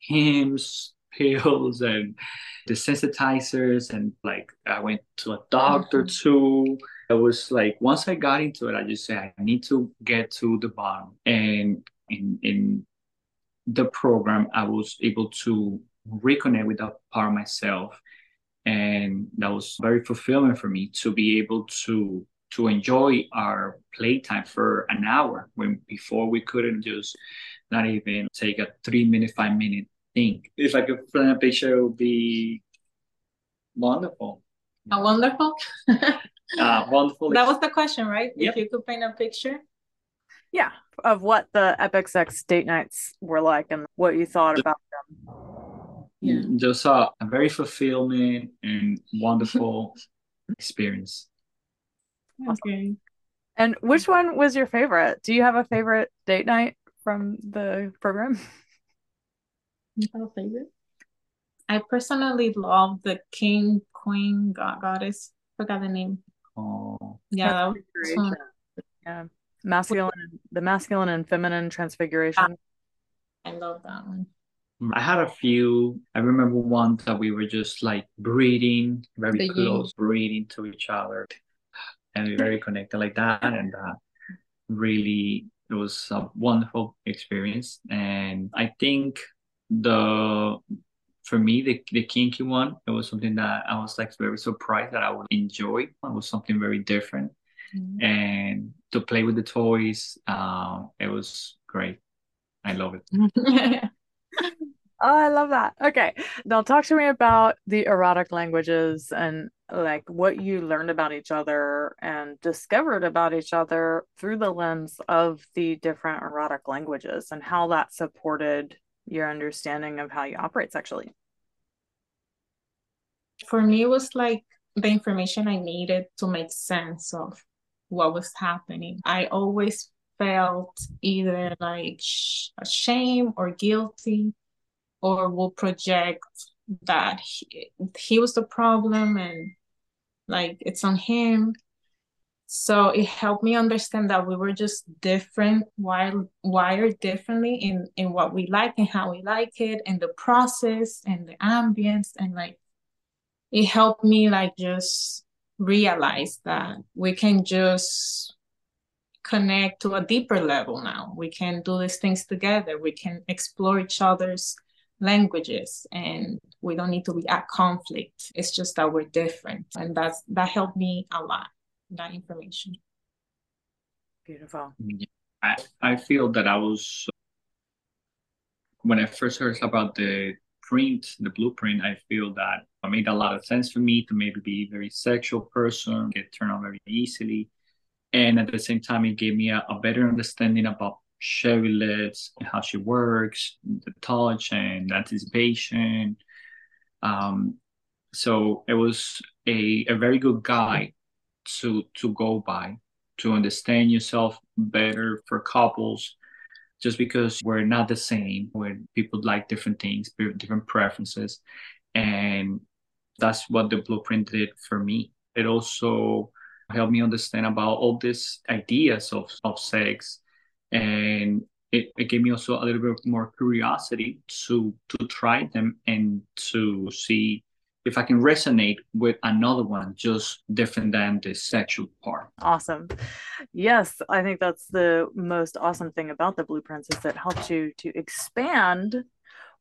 hymns, 0.00 0.92
pills 1.12 1.80
and 1.80 2.14
desensitizers 2.68 3.90
and 3.92 4.12
like 4.22 4.52
I 4.66 4.80
went 4.80 5.00
to 5.18 5.32
a 5.32 5.38
doctor 5.50 6.02
mm-hmm. 6.02 6.30
too. 6.30 6.78
It 7.08 7.14
was 7.14 7.50
like 7.50 7.76
once 7.80 8.08
I 8.08 8.16
got 8.16 8.40
into 8.40 8.68
it, 8.68 8.74
I 8.74 8.82
just 8.82 9.06
said 9.06 9.32
I 9.38 9.42
need 9.42 9.62
to 9.64 9.90
get 10.02 10.30
to 10.32 10.58
the 10.60 10.68
bottom. 10.68 11.16
And 11.24 11.86
in 12.08 12.38
in 12.42 12.86
the 13.66 13.86
program, 13.86 14.48
I 14.52 14.64
was 14.64 14.96
able 15.02 15.30
to 15.30 15.80
reconnect 16.10 16.66
with 16.66 16.78
that 16.78 16.94
part 17.12 17.28
of 17.28 17.34
myself. 17.34 17.98
And 18.64 19.28
that 19.38 19.52
was 19.52 19.76
very 19.80 20.04
fulfilling 20.04 20.56
for 20.56 20.68
me 20.68 20.88
to 21.02 21.12
be 21.12 21.38
able 21.38 21.66
to 21.84 22.26
to 22.52 22.68
enjoy 22.68 23.24
our 23.32 23.78
playtime 23.94 24.44
for 24.44 24.86
an 24.88 25.04
hour 25.04 25.50
when 25.56 25.80
before 25.88 26.30
we 26.30 26.40
couldn't 26.40 26.82
just 26.82 27.16
not 27.72 27.86
even 27.86 28.28
take 28.32 28.60
a 28.60 28.68
three 28.84 29.04
minute, 29.04 29.32
five 29.36 29.56
minute 29.56 29.86
thing 30.14 30.42
if 30.56 30.74
I 30.74 30.82
could 30.82 31.12
paint 31.12 31.30
a 31.30 31.34
picture, 31.36 31.76
it 31.76 31.82
would 31.82 31.96
be 31.96 32.62
wonderful. 33.76 34.42
A 34.90 35.00
wonderful? 35.00 35.54
uh, 35.88 36.86
wonderful. 36.90 37.30
That 37.30 37.46
was 37.46 37.60
the 37.60 37.68
question, 37.68 38.06
right? 38.06 38.30
Yep. 38.36 38.50
If 38.50 38.56
you 38.56 38.68
could 38.70 38.86
paint 38.86 39.04
a 39.04 39.10
picture? 39.10 39.58
Yeah, 40.52 40.70
of 41.04 41.22
what 41.22 41.48
the 41.52 41.76
Epic 41.78 42.08
Sex 42.08 42.42
date 42.44 42.66
nights 42.66 43.14
were 43.20 43.40
like 43.40 43.66
and 43.70 43.84
what 43.96 44.16
you 44.16 44.26
thought 44.26 44.58
about 44.58 44.76
them. 44.90 45.65
Yeah. 46.20 46.34
Mm, 46.34 46.58
Just 46.58 46.84
a 46.86 47.10
very 47.22 47.48
fulfilling 47.48 48.50
and 48.62 49.00
wonderful 49.14 49.94
mm-hmm. 49.96 50.52
experience. 50.52 51.28
Okay. 52.48 52.94
And 53.56 53.74
which 53.80 54.06
one 54.06 54.36
was 54.36 54.54
your 54.54 54.66
favorite? 54.66 55.22
Do 55.22 55.34
you 55.34 55.42
have 55.42 55.54
a 55.54 55.64
favorite 55.64 56.10
date 56.26 56.46
night 56.46 56.76
from 57.02 57.38
the 57.42 57.92
program? 58.00 58.38
You 59.96 60.08
have 60.12 60.22
a 60.22 60.30
favorite? 60.34 60.70
I 61.68 61.80
personally 61.88 62.52
love 62.54 63.00
the 63.02 63.18
king, 63.32 63.80
queen, 63.92 64.52
god, 64.52 64.82
goddess. 64.82 65.32
Forgot 65.56 65.80
the 65.80 65.88
name. 65.88 66.18
Oh, 66.56 67.18
yeah, 67.30 67.72
yeah, 69.04 69.24
masculine, 69.64 70.40
the 70.52 70.60
masculine 70.60 71.08
and 71.08 71.28
feminine 71.28 71.66
ah, 71.66 71.70
transfiguration. 71.70 72.56
I 73.44 73.52
love 73.52 73.82
that 73.84 74.06
one. 74.06 74.26
I 74.92 75.00
had 75.00 75.20
a 75.20 75.28
few. 75.28 76.00
I 76.14 76.18
remember 76.18 76.56
one 76.56 76.96
that 77.06 77.18
we 77.18 77.30
were 77.30 77.46
just 77.46 77.82
like 77.82 78.06
breathing, 78.18 79.06
very 79.16 79.38
the 79.38 79.48
close, 79.48 79.94
yin. 79.96 80.06
breathing 80.06 80.46
to 80.50 80.66
each 80.66 80.88
other, 80.90 81.26
and 82.14 82.28
we 82.28 82.36
very 82.36 82.60
connected 82.60 82.98
like 82.98 83.14
that. 83.16 83.42
And 83.42 83.74
uh, 83.74 83.94
really, 84.68 85.46
it 85.70 85.74
was 85.74 86.08
a 86.10 86.28
wonderful 86.34 86.96
experience. 87.06 87.80
And 87.90 88.50
I 88.54 88.72
think 88.78 89.18
the 89.70 90.58
for 91.24 91.38
me 91.38 91.60
the, 91.62 91.82
the 91.90 92.04
kinky 92.04 92.44
one 92.44 92.76
it 92.86 92.90
was 92.92 93.08
something 93.08 93.34
that 93.34 93.64
i 93.68 93.76
was 93.76 93.98
like 93.98 94.16
very 94.16 94.38
surprised 94.38 94.92
that 94.92 95.02
i 95.02 95.10
would 95.10 95.26
enjoy 95.30 95.78
it 95.78 95.90
was 96.02 96.28
something 96.28 96.60
very 96.60 96.78
different 96.78 97.32
mm-hmm. 97.76 98.04
and 98.04 98.72
to 98.92 99.00
play 99.00 99.24
with 99.24 99.34
the 99.34 99.42
toys 99.42 100.16
uh, 100.28 100.84
it 101.00 101.08
was 101.08 101.56
great 101.66 101.98
i 102.64 102.72
love 102.72 102.94
it 102.94 103.90
Oh, 104.98 105.14
I 105.14 105.28
love 105.28 105.50
that. 105.50 105.74
Okay. 105.84 106.14
Now 106.46 106.62
talk 106.62 106.86
to 106.86 106.96
me 106.96 107.06
about 107.06 107.56
the 107.66 107.84
erotic 107.84 108.32
languages 108.32 109.12
and 109.14 109.50
like 109.70 110.08
what 110.08 110.40
you 110.40 110.62
learned 110.62 110.90
about 110.90 111.12
each 111.12 111.30
other 111.30 111.94
and 112.00 112.40
discovered 112.40 113.04
about 113.04 113.34
each 113.34 113.52
other 113.52 114.04
through 114.18 114.38
the 114.38 114.50
lens 114.50 114.98
of 115.06 115.44
the 115.54 115.76
different 115.76 116.22
erotic 116.22 116.66
languages 116.66 117.28
and 117.30 117.42
how 117.42 117.68
that 117.68 117.92
supported 117.92 118.76
your 119.04 119.30
understanding 119.30 120.00
of 120.00 120.10
how 120.10 120.24
you 120.24 120.36
operate 120.38 120.72
sexually. 120.72 121.14
For 123.46 123.60
me, 123.60 123.82
it 123.82 123.88
was 123.88 124.14
like 124.14 124.44
the 124.76 124.88
information 124.88 125.46
I 125.46 125.56
needed 125.56 126.06
to 126.18 126.26
make 126.26 126.50
sense 126.50 127.12
of 127.12 127.38
what 127.88 128.14
was 128.14 128.32
happening. 128.36 129.00
I 129.04 129.26
always 129.26 129.90
felt 130.18 130.78
either 131.02 131.54
like 131.60 131.98
sh- 132.00 132.50
shame 132.64 133.32
or 133.36 133.50
guilty 133.50 134.34
or 135.00 135.28
will 135.30 135.50
project 135.50 136.24
that 136.82 137.20
he, 137.20 137.70
he 137.98 138.18
was 138.18 138.34
the 138.34 138.42
problem 138.42 139.16
and 139.16 139.52
like 140.28 140.58
it's 140.60 140.84
on 140.84 140.96
him. 140.96 141.54
So 142.46 142.90
it 142.90 143.06
helped 143.06 143.42
me 143.42 143.56
understand 143.56 144.10
that 144.10 144.26
we 144.26 144.36
were 144.36 144.52
just 144.52 144.84
different 145.00 145.64
wired 145.76 146.28
wired 146.44 147.00
differently 147.00 147.56
in 147.56 147.88
in 147.96 148.12
what 148.12 148.32
we 148.32 148.46
like 148.46 148.74
and 148.78 148.88
how 148.88 149.10
we 149.10 149.22
like 149.22 149.60
it 149.60 149.82
and 149.84 150.00
the 150.00 150.08
process 150.16 151.02
and 151.06 151.28
the 151.28 151.36
ambience 151.42 152.12
and 152.16 152.34
like 152.34 152.58
it 153.50 153.66
helped 153.66 154.04
me 154.04 154.30
like 154.30 154.56
just 154.56 155.24
realize 155.58 156.40
that 156.44 156.76
we 156.94 157.14
can 157.14 157.44
just 157.44 158.35
connect 159.26 159.82
to 159.82 159.94
a 159.94 160.04
deeper 160.04 160.40
level 160.40 160.80
now. 160.82 161.12
We 161.16 161.30
can 161.30 161.62
do 161.62 161.78
these 161.78 161.96
things 161.96 162.24
together. 162.26 162.78
We 162.78 162.92
can 162.92 163.22
explore 163.28 163.80
each 163.80 164.00
other's 164.00 164.54
languages 165.00 165.86
and 165.92 166.38
we 166.60 166.76
don't 166.76 166.90
need 166.90 167.04
to 167.06 167.14
be 167.14 167.26
at 167.28 167.48
conflict. 167.48 168.32
It's 168.34 168.54
just 168.54 168.76
that 168.76 168.92
we're 168.92 169.04
different. 169.04 169.66
And 169.76 169.94
that's 169.94 170.22
that 170.28 170.48
helped 170.48 170.76
me 170.76 171.06
a 171.12 171.22
lot 171.22 171.48
that 171.90 172.12
information. 172.12 172.76
Beautiful. 174.24 174.74
I 175.42 175.56
i 175.82 175.96
feel 175.96 176.32
that 176.32 176.48
i 176.48 176.56
was 176.56 177.08
when 178.82 178.98
i 178.98 179.06
first 179.06 179.38
heard 179.38 179.58
about 179.62 179.94
the 179.94 180.34
print 180.62 181.14
the 181.20 181.30
blueprint 181.30 181.82
i 181.82 181.94
feel 182.08 182.32
that 182.34 182.66
it 182.82 182.90
made 182.90 183.08
a 183.08 183.14
lot 183.14 183.34
of 183.34 183.44
sense 183.44 183.70
for 183.70 183.80
me 183.80 184.04
to 184.06 184.14
maybe 184.14 184.40
be 184.40 184.62
a 184.62 184.70
very 184.70 184.90
sexual 184.90 185.42
person 185.42 186.10
get 186.10 186.32
turned 186.32 186.50
on 186.50 186.62
very 186.62 186.80
easily 186.86 187.48
and 188.16 188.38
at 188.38 188.50
the 188.50 188.58
same 188.58 188.80
time 188.80 189.04
it 189.04 189.18
gave 189.18 189.36
me 189.36 189.50
a, 189.50 189.62
a 189.68 189.78
better 189.78 190.08
understanding 190.08 190.64
about 190.64 190.98
Sherilet's, 191.18 192.32
how 192.50 192.62
she 192.62 192.78
works, 192.78 193.58
the 193.62 193.92
touch 194.00 194.52
and 194.52 194.90
anticipation. 194.90 196.16
Um, 197.02 197.56
so 198.14 198.64
it 198.66 198.72
was 198.72 199.20
a, 199.46 199.84
a 199.90 199.96
very 199.96 200.18
good 200.18 200.42
guide 200.42 200.94
to 201.60 201.84
to 201.94 202.12
go 202.14 202.40
by 202.40 202.78
to 203.18 203.34
understand 203.34 203.90
yourself 203.92 204.38
better 204.56 205.22
for 205.28 205.40
couples 205.40 206.16
just 206.82 206.98
because 206.98 207.40
we're 207.44 207.64
not 207.64 207.86
the 207.86 207.96
same 207.96 208.48
when 208.52 208.88
people 208.94 209.20
like 209.22 209.46
different 209.46 209.78
things 209.78 210.10
different 210.38 210.66
preferences 210.66 211.40
and 211.94 212.60
that's 213.18 213.48
what 213.48 213.70
the 213.70 213.76
blueprint 213.76 214.28
did 214.30 214.50
for 214.68 214.80
me 214.80 215.12
it 215.36 215.46
also 215.46 216.30
helped 216.70 216.92
me 216.92 217.02
understand 217.02 217.46
about 217.46 217.78
all 217.78 217.98
these 217.98 218.40
ideas 218.48 219.12
of, 219.12 219.30
of 219.44 219.58
sex 219.58 220.20
and 220.72 221.42
it, 221.72 221.92
it 221.98 222.08
gave 222.08 222.22
me 222.22 222.30
also 222.30 222.60
a 222.60 222.64
little 222.64 222.80
bit 222.80 223.00
more 223.04 223.32
curiosity 223.36 224.18
to 224.28 224.74
to 224.88 225.06
try 225.06 225.48
them 225.52 225.76
and 225.86 226.22
to 226.36 226.90
see 226.90 227.44
if 227.84 227.96
I 227.96 228.02
can 228.02 228.20
resonate 228.20 228.78
with 228.94 229.16
another 229.22 229.62
one 229.62 229.94
just 229.96 230.42
different 230.52 230.90
than 230.90 231.20
the 231.22 231.34
sexual 231.34 231.86
part. 232.02 232.30
Awesome. 232.42 232.88
Yes, 233.52 234.02
I 234.08 234.22
think 234.22 234.40
that's 234.40 234.66
the 234.66 235.06
most 235.14 235.56
awesome 235.56 235.92
thing 235.92 236.10
about 236.10 236.36
the 236.36 236.42
blueprints 236.42 236.88
is 236.90 236.98
that 237.00 237.16
helps 237.16 237.48
you 237.48 237.72
to 237.78 237.96
expand 237.96 239.04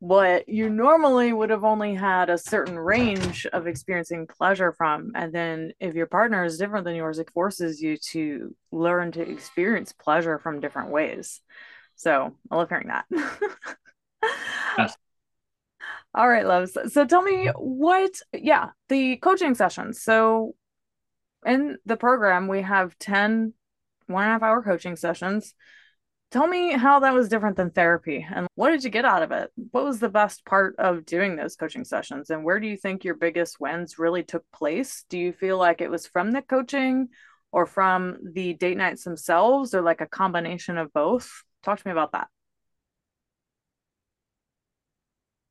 what 0.06 0.48
you 0.48 0.70
normally 0.70 1.34
would 1.34 1.50
have 1.50 1.64
only 1.64 1.96
had 1.96 2.30
a 2.30 2.38
certain 2.38 2.78
range 2.78 3.48
of 3.48 3.66
experiencing 3.66 4.28
pleasure 4.28 4.72
from. 4.72 5.12
And 5.16 5.34
then 5.34 5.72
if 5.80 5.96
your 5.96 6.06
partner 6.06 6.46
is 6.46 6.60
different 6.60 6.86
than 6.86 6.96
yours, 6.96 7.18
it 7.18 7.32
forces 7.32 7.82
you 7.82 7.98
to 8.12 8.56
learn 8.72 9.12
to 9.14 9.22
experience 9.22 9.94
pleasure 9.94 10.38
from 10.38 10.60
different 10.60 10.92
ways. 10.92 11.42
So 11.96 12.36
I 12.52 12.56
love 12.56 12.70
hearing 12.70 12.90
that. 12.90 13.06
yes. 14.78 14.96
All 16.14 16.30
right, 16.30 16.46
loves. 16.46 16.78
So 16.94 17.06
tell 17.06 17.24
me 17.24 17.48
what, 17.58 18.12
yeah, 18.32 18.70
the 18.90 19.18
coaching 19.18 19.56
sessions. 19.56 20.04
So 20.04 20.54
in 21.48 21.80
the 21.88 21.98
program, 21.98 22.48
we 22.48 22.62
have 22.62 22.96
10 23.00 23.54
one 24.06 24.24
and 24.24 24.30
a 24.30 24.34
half 24.34 24.44
hour 24.44 24.62
coaching 24.62 24.98
sessions 24.98 25.56
Tell 26.36 26.48
me 26.48 26.74
how 26.74 27.00
that 27.00 27.14
was 27.14 27.30
different 27.30 27.56
than 27.56 27.72
therapy 27.72 28.28
and 28.30 28.46
what 28.56 28.72
did 28.72 28.84
you 28.84 28.90
get 28.90 29.06
out 29.06 29.24
of 29.24 29.32
it? 29.32 29.52
What 29.72 29.86
was 29.86 30.02
the 30.02 30.10
best 30.10 30.44
part 30.44 30.76
of 30.78 31.06
doing 31.06 31.38
those 31.38 31.56
coaching 31.56 31.86
sessions 31.86 32.30
and 32.30 32.44
where 32.44 32.60
do 32.60 32.68
you 32.68 32.76
think 32.76 33.06
your 33.06 33.16
biggest 33.16 33.62
wins 33.62 33.98
really 33.98 34.22
took 34.22 34.44
place? 34.52 35.06
Do 35.08 35.18
you 35.18 35.32
feel 35.32 35.58
like 35.58 35.80
it 35.80 35.90
was 35.90 36.08
from 36.08 36.32
the 36.32 36.42
coaching 36.42 37.08
or 37.54 37.66
from 37.66 38.18
the 38.34 38.54
date 38.54 38.76
nights 38.76 39.06
themselves 39.06 39.74
or 39.74 39.82
like 39.82 40.02
a 40.02 40.08
combination 40.08 40.78
of 40.78 40.92
both? 40.92 41.32
Talk 41.64 41.80
to 41.80 41.88
me 41.88 41.94
about 41.94 42.12
that. 42.12 42.28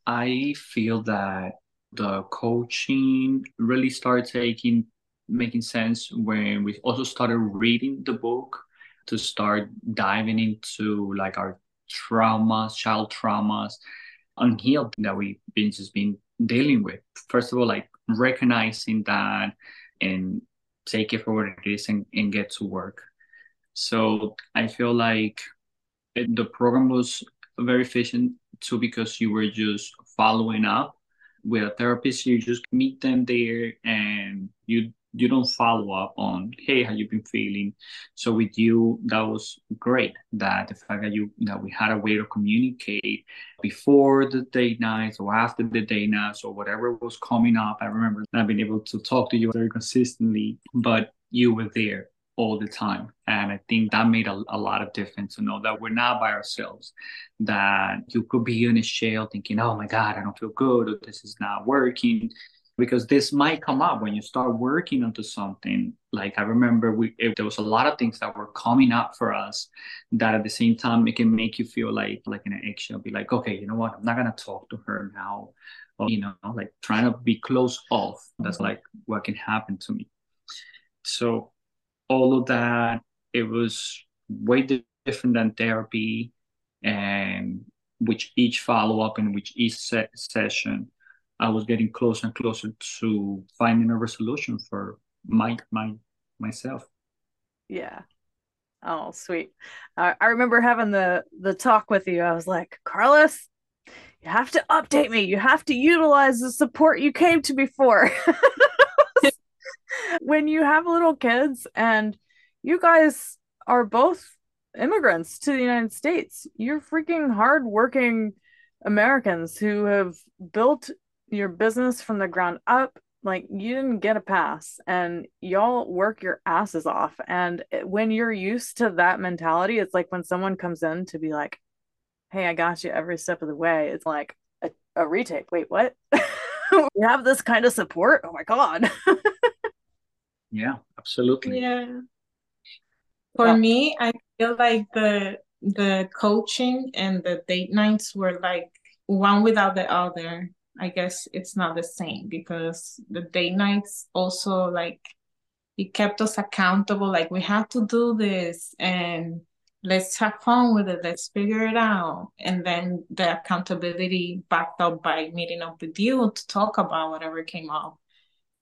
I 0.06 0.54
feel 0.54 1.02
that 1.04 1.52
the 1.94 2.24
coaching 2.24 3.42
really 3.58 3.88
started 3.88 4.26
taking 4.26 4.84
making 5.30 5.62
sense 5.62 6.12
when 6.12 6.62
we 6.62 6.78
also 6.84 7.04
started 7.04 7.38
reading 7.38 8.02
the 8.04 8.12
book 8.12 8.64
to 9.06 9.18
start 9.18 9.70
diving 9.94 10.38
into 10.38 11.14
like 11.14 11.38
our 11.38 11.58
traumas, 11.90 12.76
child 12.76 13.12
traumas, 13.12 13.74
unhealed 14.36 14.94
that 14.98 15.16
we've 15.16 15.40
been 15.54 15.70
just 15.70 15.94
been 15.94 16.16
dealing 16.44 16.82
with. 16.82 17.00
First 17.28 17.52
of 17.52 17.58
all, 17.58 17.66
like 17.66 17.88
recognizing 18.08 19.02
that 19.04 19.54
and 20.00 20.42
take 20.86 21.12
it 21.12 21.24
for 21.24 21.34
what 21.34 21.46
it 21.46 21.70
is 21.70 21.88
and, 21.88 22.06
and 22.12 22.32
get 22.32 22.50
to 22.50 22.64
work. 22.64 23.02
So 23.74 24.36
I 24.54 24.66
feel 24.66 24.92
like 24.92 25.40
it, 26.14 26.34
the 26.34 26.44
program 26.44 26.88
was 26.88 27.22
very 27.58 27.82
efficient 27.82 28.32
too 28.60 28.78
because 28.78 29.20
you 29.20 29.32
were 29.32 29.48
just 29.48 29.92
following 30.16 30.64
up 30.64 30.96
with 31.44 31.64
a 31.64 31.70
therapist. 31.70 32.26
You 32.26 32.38
just 32.38 32.64
meet 32.72 33.00
them 33.00 33.24
there 33.24 33.74
and 33.84 34.48
you 34.66 34.92
you 35.14 35.28
don't 35.28 35.46
follow 35.46 35.92
up 35.92 36.14
on 36.16 36.50
hey 36.58 36.82
how 36.82 36.92
you 36.92 37.08
been 37.08 37.22
feeling? 37.22 37.72
So 38.14 38.32
with 38.32 38.58
you 38.58 38.98
that 39.06 39.20
was 39.20 39.58
great. 39.78 40.14
That 40.32 40.68
the 40.68 40.74
fact 40.74 41.02
that 41.02 41.12
you 41.12 41.30
that 41.40 41.62
we 41.62 41.70
had 41.70 41.92
a 41.92 41.98
way 41.98 42.16
to 42.16 42.24
communicate 42.24 43.24
before 43.62 44.28
the 44.28 44.42
date 44.42 44.80
nights 44.80 45.20
or 45.20 45.34
after 45.34 45.62
the 45.62 45.80
date 45.80 46.10
nights 46.10 46.44
or 46.44 46.52
whatever 46.52 46.94
was 46.94 47.16
coming 47.18 47.56
up. 47.56 47.78
I 47.80 47.86
remember 47.86 48.24
not 48.32 48.46
being 48.46 48.60
able 48.60 48.80
to 48.80 48.98
talk 48.98 49.30
to 49.30 49.36
you 49.36 49.52
very 49.52 49.70
consistently 49.70 50.58
but 50.74 51.12
you 51.30 51.54
were 51.54 51.70
there 51.74 52.08
all 52.36 52.58
the 52.58 52.66
time. 52.66 53.08
And 53.26 53.52
i 53.52 53.60
think 53.68 53.92
that 53.92 54.08
made 54.08 54.26
a, 54.26 54.42
a 54.48 54.58
lot 54.58 54.82
of 54.82 54.92
difference 54.92 55.36
to 55.36 55.42
know 55.42 55.60
that 55.62 55.80
we're 55.80 55.88
not 55.88 56.20
by 56.20 56.32
ourselves 56.32 56.92
that 57.40 58.00
you 58.08 58.24
could 58.24 58.44
be 58.44 58.64
in 58.64 58.76
a 58.76 58.82
shell 58.82 59.28
thinking 59.30 59.58
oh 59.58 59.76
my 59.76 59.86
god 59.86 60.16
i 60.16 60.22
don't 60.22 60.38
feel 60.38 60.50
good 60.50 60.88
or 60.90 60.98
this 61.04 61.24
is 61.24 61.36
not 61.40 61.66
working 61.66 62.30
because 62.76 63.06
this 63.06 63.32
might 63.32 63.62
come 63.62 63.80
up 63.80 64.02
when 64.02 64.14
you 64.14 64.22
start 64.22 64.58
working 64.58 65.04
onto 65.04 65.22
something. 65.22 65.92
Like 66.12 66.34
i 66.38 66.42
remember 66.42 66.92
we 66.92 67.14
there 67.36 67.44
was 67.44 67.58
a 67.58 67.62
lot 67.62 67.86
of 67.86 67.98
things 67.98 68.18
that 68.20 68.36
were 68.36 68.48
coming 68.48 68.92
up 68.92 69.16
for 69.16 69.32
us 69.34 69.68
that 70.12 70.34
at 70.34 70.44
the 70.44 70.50
same 70.50 70.76
time 70.76 71.06
it 71.08 71.16
can 71.16 71.34
make 71.34 71.58
you 71.58 71.64
feel 71.64 71.92
like 71.92 72.22
like 72.26 72.42
an 72.46 72.60
eggshell 72.64 72.98
be 72.98 73.10
like 73.10 73.32
okay 73.32 73.56
you 73.58 73.66
know 73.66 73.74
what? 73.74 73.94
I'm 73.96 74.04
not 74.04 74.16
gonna 74.16 74.34
talk 74.36 74.68
to 74.70 74.76
her 74.86 75.10
now. 75.14 75.50
Or 75.98 76.10
you 76.10 76.20
know 76.20 76.34
like 76.54 76.72
trying 76.82 77.04
to 77.04 77.16
be 77.18 77.38
close 77.38 77.80
off. 77.90 78.28
That's 78.38 78.60
like 78.60 78.82
what 79.06 79.24
can 79.24 79.34
happen 79.34 79.78
to 79.78 79.92
me. 79.92 80.08
So 81.04 81.52
all 82.08 82.38
of 82.38 82.46
that 82.46 83.02
it 83.32 83.44
was 83.44 84.04
way 84.28 84.82
different 85.04 85.34
than 85.34 85.52
therapy 85.52 86.32
and 86.82 87.64
which 88.00 88.32
each 88.36 88.60
follow-up 88.60 89.18
and 89.18 89.34
which 89.34 89.52
each 89.56 89.76
se- 89.76 90.08
session 90.14 90.88
I 91.40 91.48
was 91.48 91.64
getting 91.64 91.90
closer 91.92 92.26
and 92.26 92.34
closer 92.34 92.72
to 93.00 93.44
finding 93.58 93.90
a 93.90 93.96
resolution 93.96 94.58
for 94.58 94.98
my 95.26 95.56
my 95.70 95.94
myself. 96.38 96.86
Yeah. 97.68 98.02
Oh, 98.82 99.12
sweet. 99.12 99.50
Uh, 99.96 100.14
I 100.20 100.26
remember 100.26 100.60
having 100.60 100.90
the 100.90 101.24
the 101.40 101.54
talk 101.54 101.90
with 101.90 102.06
you. 102.06 102.22
I 102.22 102.32
was 102.32 102.46
like, 102.46 102.78
Carlos, 102.84 103.48
you 104.22 104.30
have 104.30 104.50
to 104.52 104.64
update 104.70 105.10
me. 105.10 105.22
You 105.22 105.38
have 105.38 105.64
to 105.66 105.74
utilize 105.74 106.40
the 106.40 106.52
support 106.52 107.00
you 107.00 107.12
came 107.12 107.42
to 107.42 107.54
before. 107.54 108.10
when 110.20 110.48
you 110.48 110.62
have 110.62 110.86
little 110.86 111.16
kids 111.16 111.66
and 111.74 112.16
you 112.62 112.80
guys 112.80 113.38
are 113.66 113.84
both 113.84 114.28
immigrants 114.78 115.38
to 115.40 115.52
the 115.52 115.60
United 115.60 115.92
States, 115.92 116.46
you're 116.56 116.80
freaking 116.80 117.32
hardworking 117.32 118.34
Americans 118.84 119.56
who 119.56 119.84
have 119.84 120.14
built 120.52 120.90
your 121.34 121.48
business 121.48 122.00
from 122.00 122.18
the 122.18 122.28
ground 122.28 122.58
up 122.66 122.98
like 123.24 123.46
you 123.50 123.74
didn't 123.74 124.00
get 124.00 124.18
a 124.18 124.20
pass 124.20 124.78
and 124.86 125.26
y'all 125.40 125.90
work 125.90 126.22
your 126.22 126.42
asses 126.44 126.84
off. 126.84 127.14
And 127.26 127.64
when 127.82 128.10
you're 128.10 128.30
used 128.30 128.76
to 128.78 128.90
that 128.90 129.18
mentality 129.18 129.78
it's 129.78 129.94
like 129.94 130.12
when 130.12 130.24
someone 130.24 130.56
comes 130.56 130.82
in 130.82 131.06
to 131.06 131.18
be 131.18 131.32
like 131.32 131.58
hey 132.30 132.46
i 132.46 132.52
got 132.54 132.82
you 132.82 132.90
every 132.90 133.16
step 133.16 133.42
of 133.42 133.48
the 133.48 133.54
way 133.54 133.88
it's 133.88 134.06
like 134.06 134.36
a, 134.62 134.70
a 134.96 135.06
retake. 135.08 135.50
Wait 135.50 135.70
what? 135.70 135.94
We 136.72 137.06
have 137.06 137.24
this 137.24 137.40
kind 137.40 137.64
of 137.66 137.72
support? 137.72 138.22
Oh 138.24 138.32
my 138.32 138.44
god. 138.44 138.90
Yeah 140.50 140.76
absolutely. 140.98 141.60
Yeah. 141.60 142.00
For 143.36 143.48
yeah. 143.48 143.56
me 143.56 143.96
i 143.98 144.12
feel 144.38 144.56
like 144.56 144.86
the 144.94 145.38
the 145.62 146.08
coaching 146.14 146.90
and 146.94 147.24
the 147.24 147.42
date 147.48 147.72
nights 147.72 148.14
were 148.14 148.38
like 148.40 148.70
one 149.06 149.42
without 149.42 149.74
the 149.74 149.90
other 149.90 150.50
I 150.80 150.88
guess 150.88 151.28
it's 151.32 151.56
not 151.56 151.76
the 151.76 151.82
same 151.82 152.28
because 152.28 153.00
the 153.08 153.22
day 153.22 153.50
nights 153.50 154.08
also 154.12 154.70
like 154.70 155.00
it 155.76 155.94
kept 155.94 156.20
us 156.20 156.38
accountable. 156.38 157.10
Like 157.10 157.30
we 157.30 157.42
have 157.42 157.68
to 157.70 157.86
do 157.86 158.14
this 158.14 158.74
and 158.78 159.40
let's 159.82 160.18
have 160.18 160.34
fun 160.42 160.74
with 160.74 160.88
it. 160.88 161.00
Let's 161.02 161.28
figure 161.28 161.66
it 161.66 161.76
out. 161.76 162.32
And 162.40 162.64
then 162.64 163.04
the 163.10 163.40
accountability 163.40 164.42
backed 164.48 164.80
up 164.80 165.02
by 165.02 165.30
meeting 165.32 165.62
up 165.62 165.80
with 165.80 165.98
you 165.98 166.32
to 166.34 166.46
talk 166.46 166.78
about 166.78 167.10
whatever 167.10 167.42
came 167.44 167.70
up. 167.70 167.98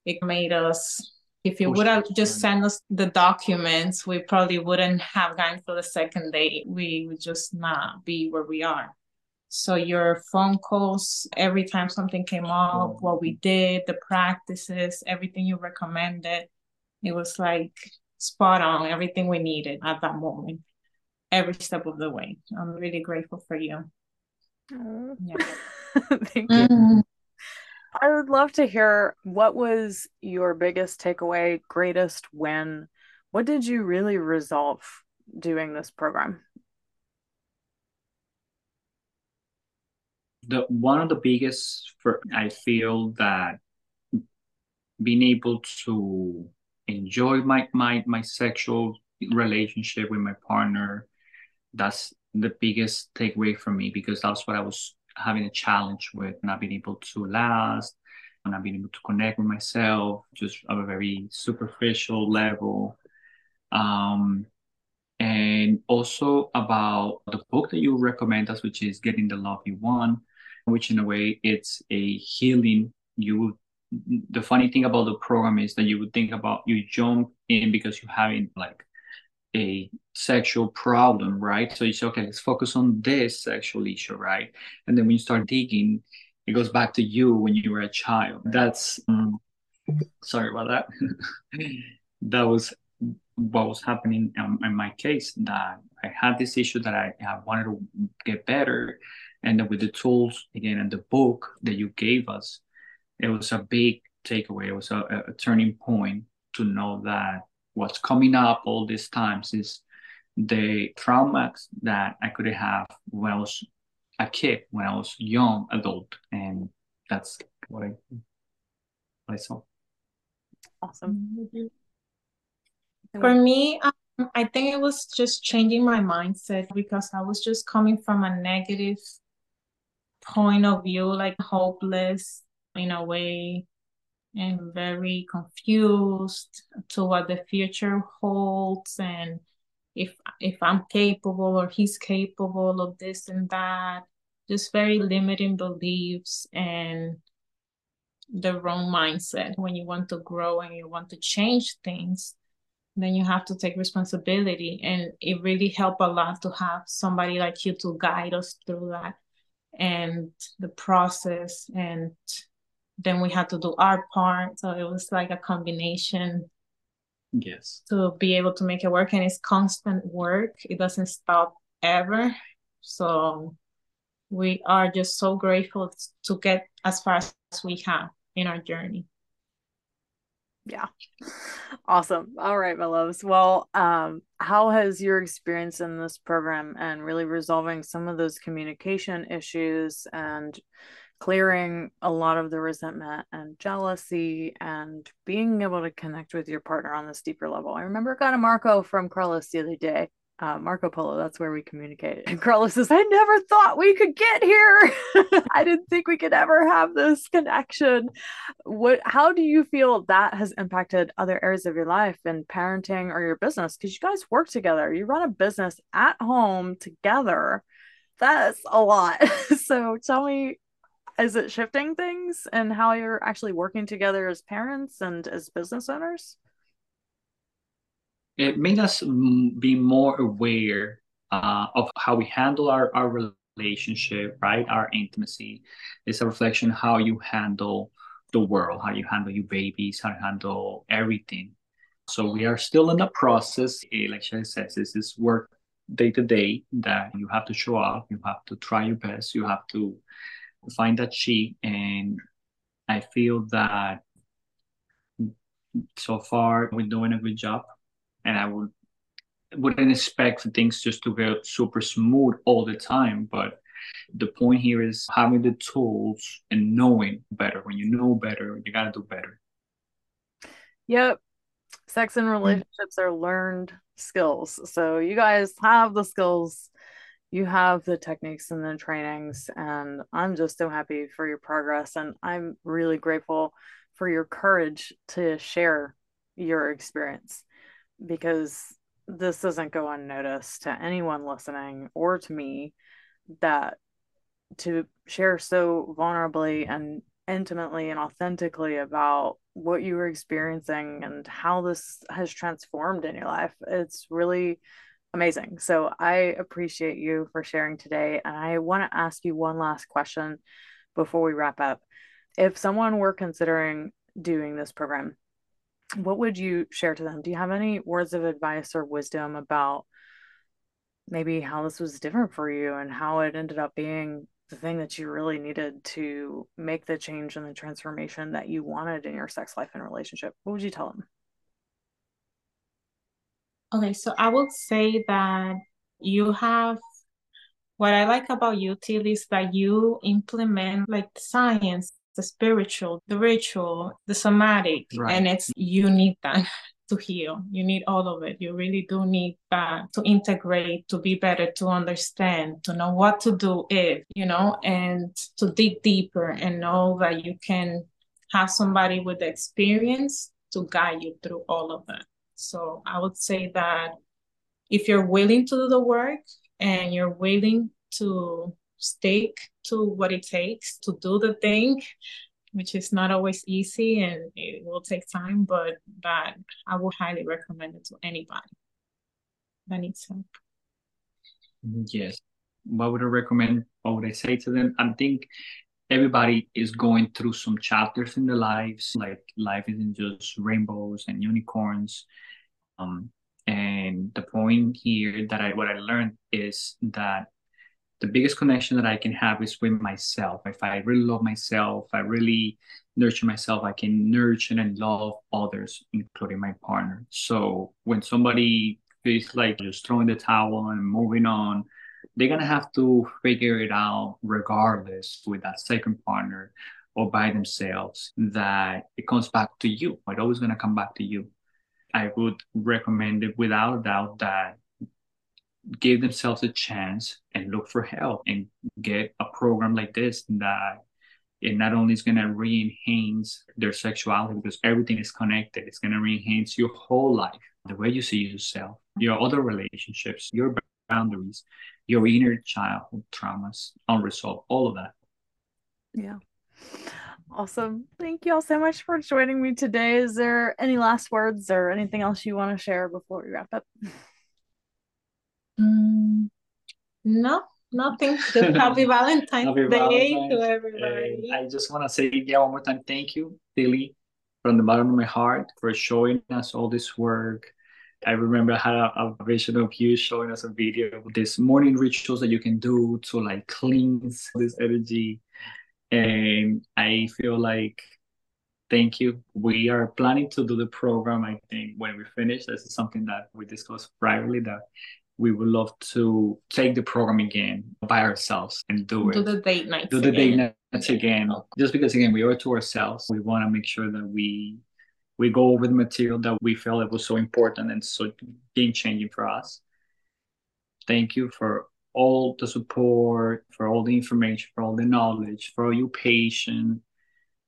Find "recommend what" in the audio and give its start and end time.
383.06-383.96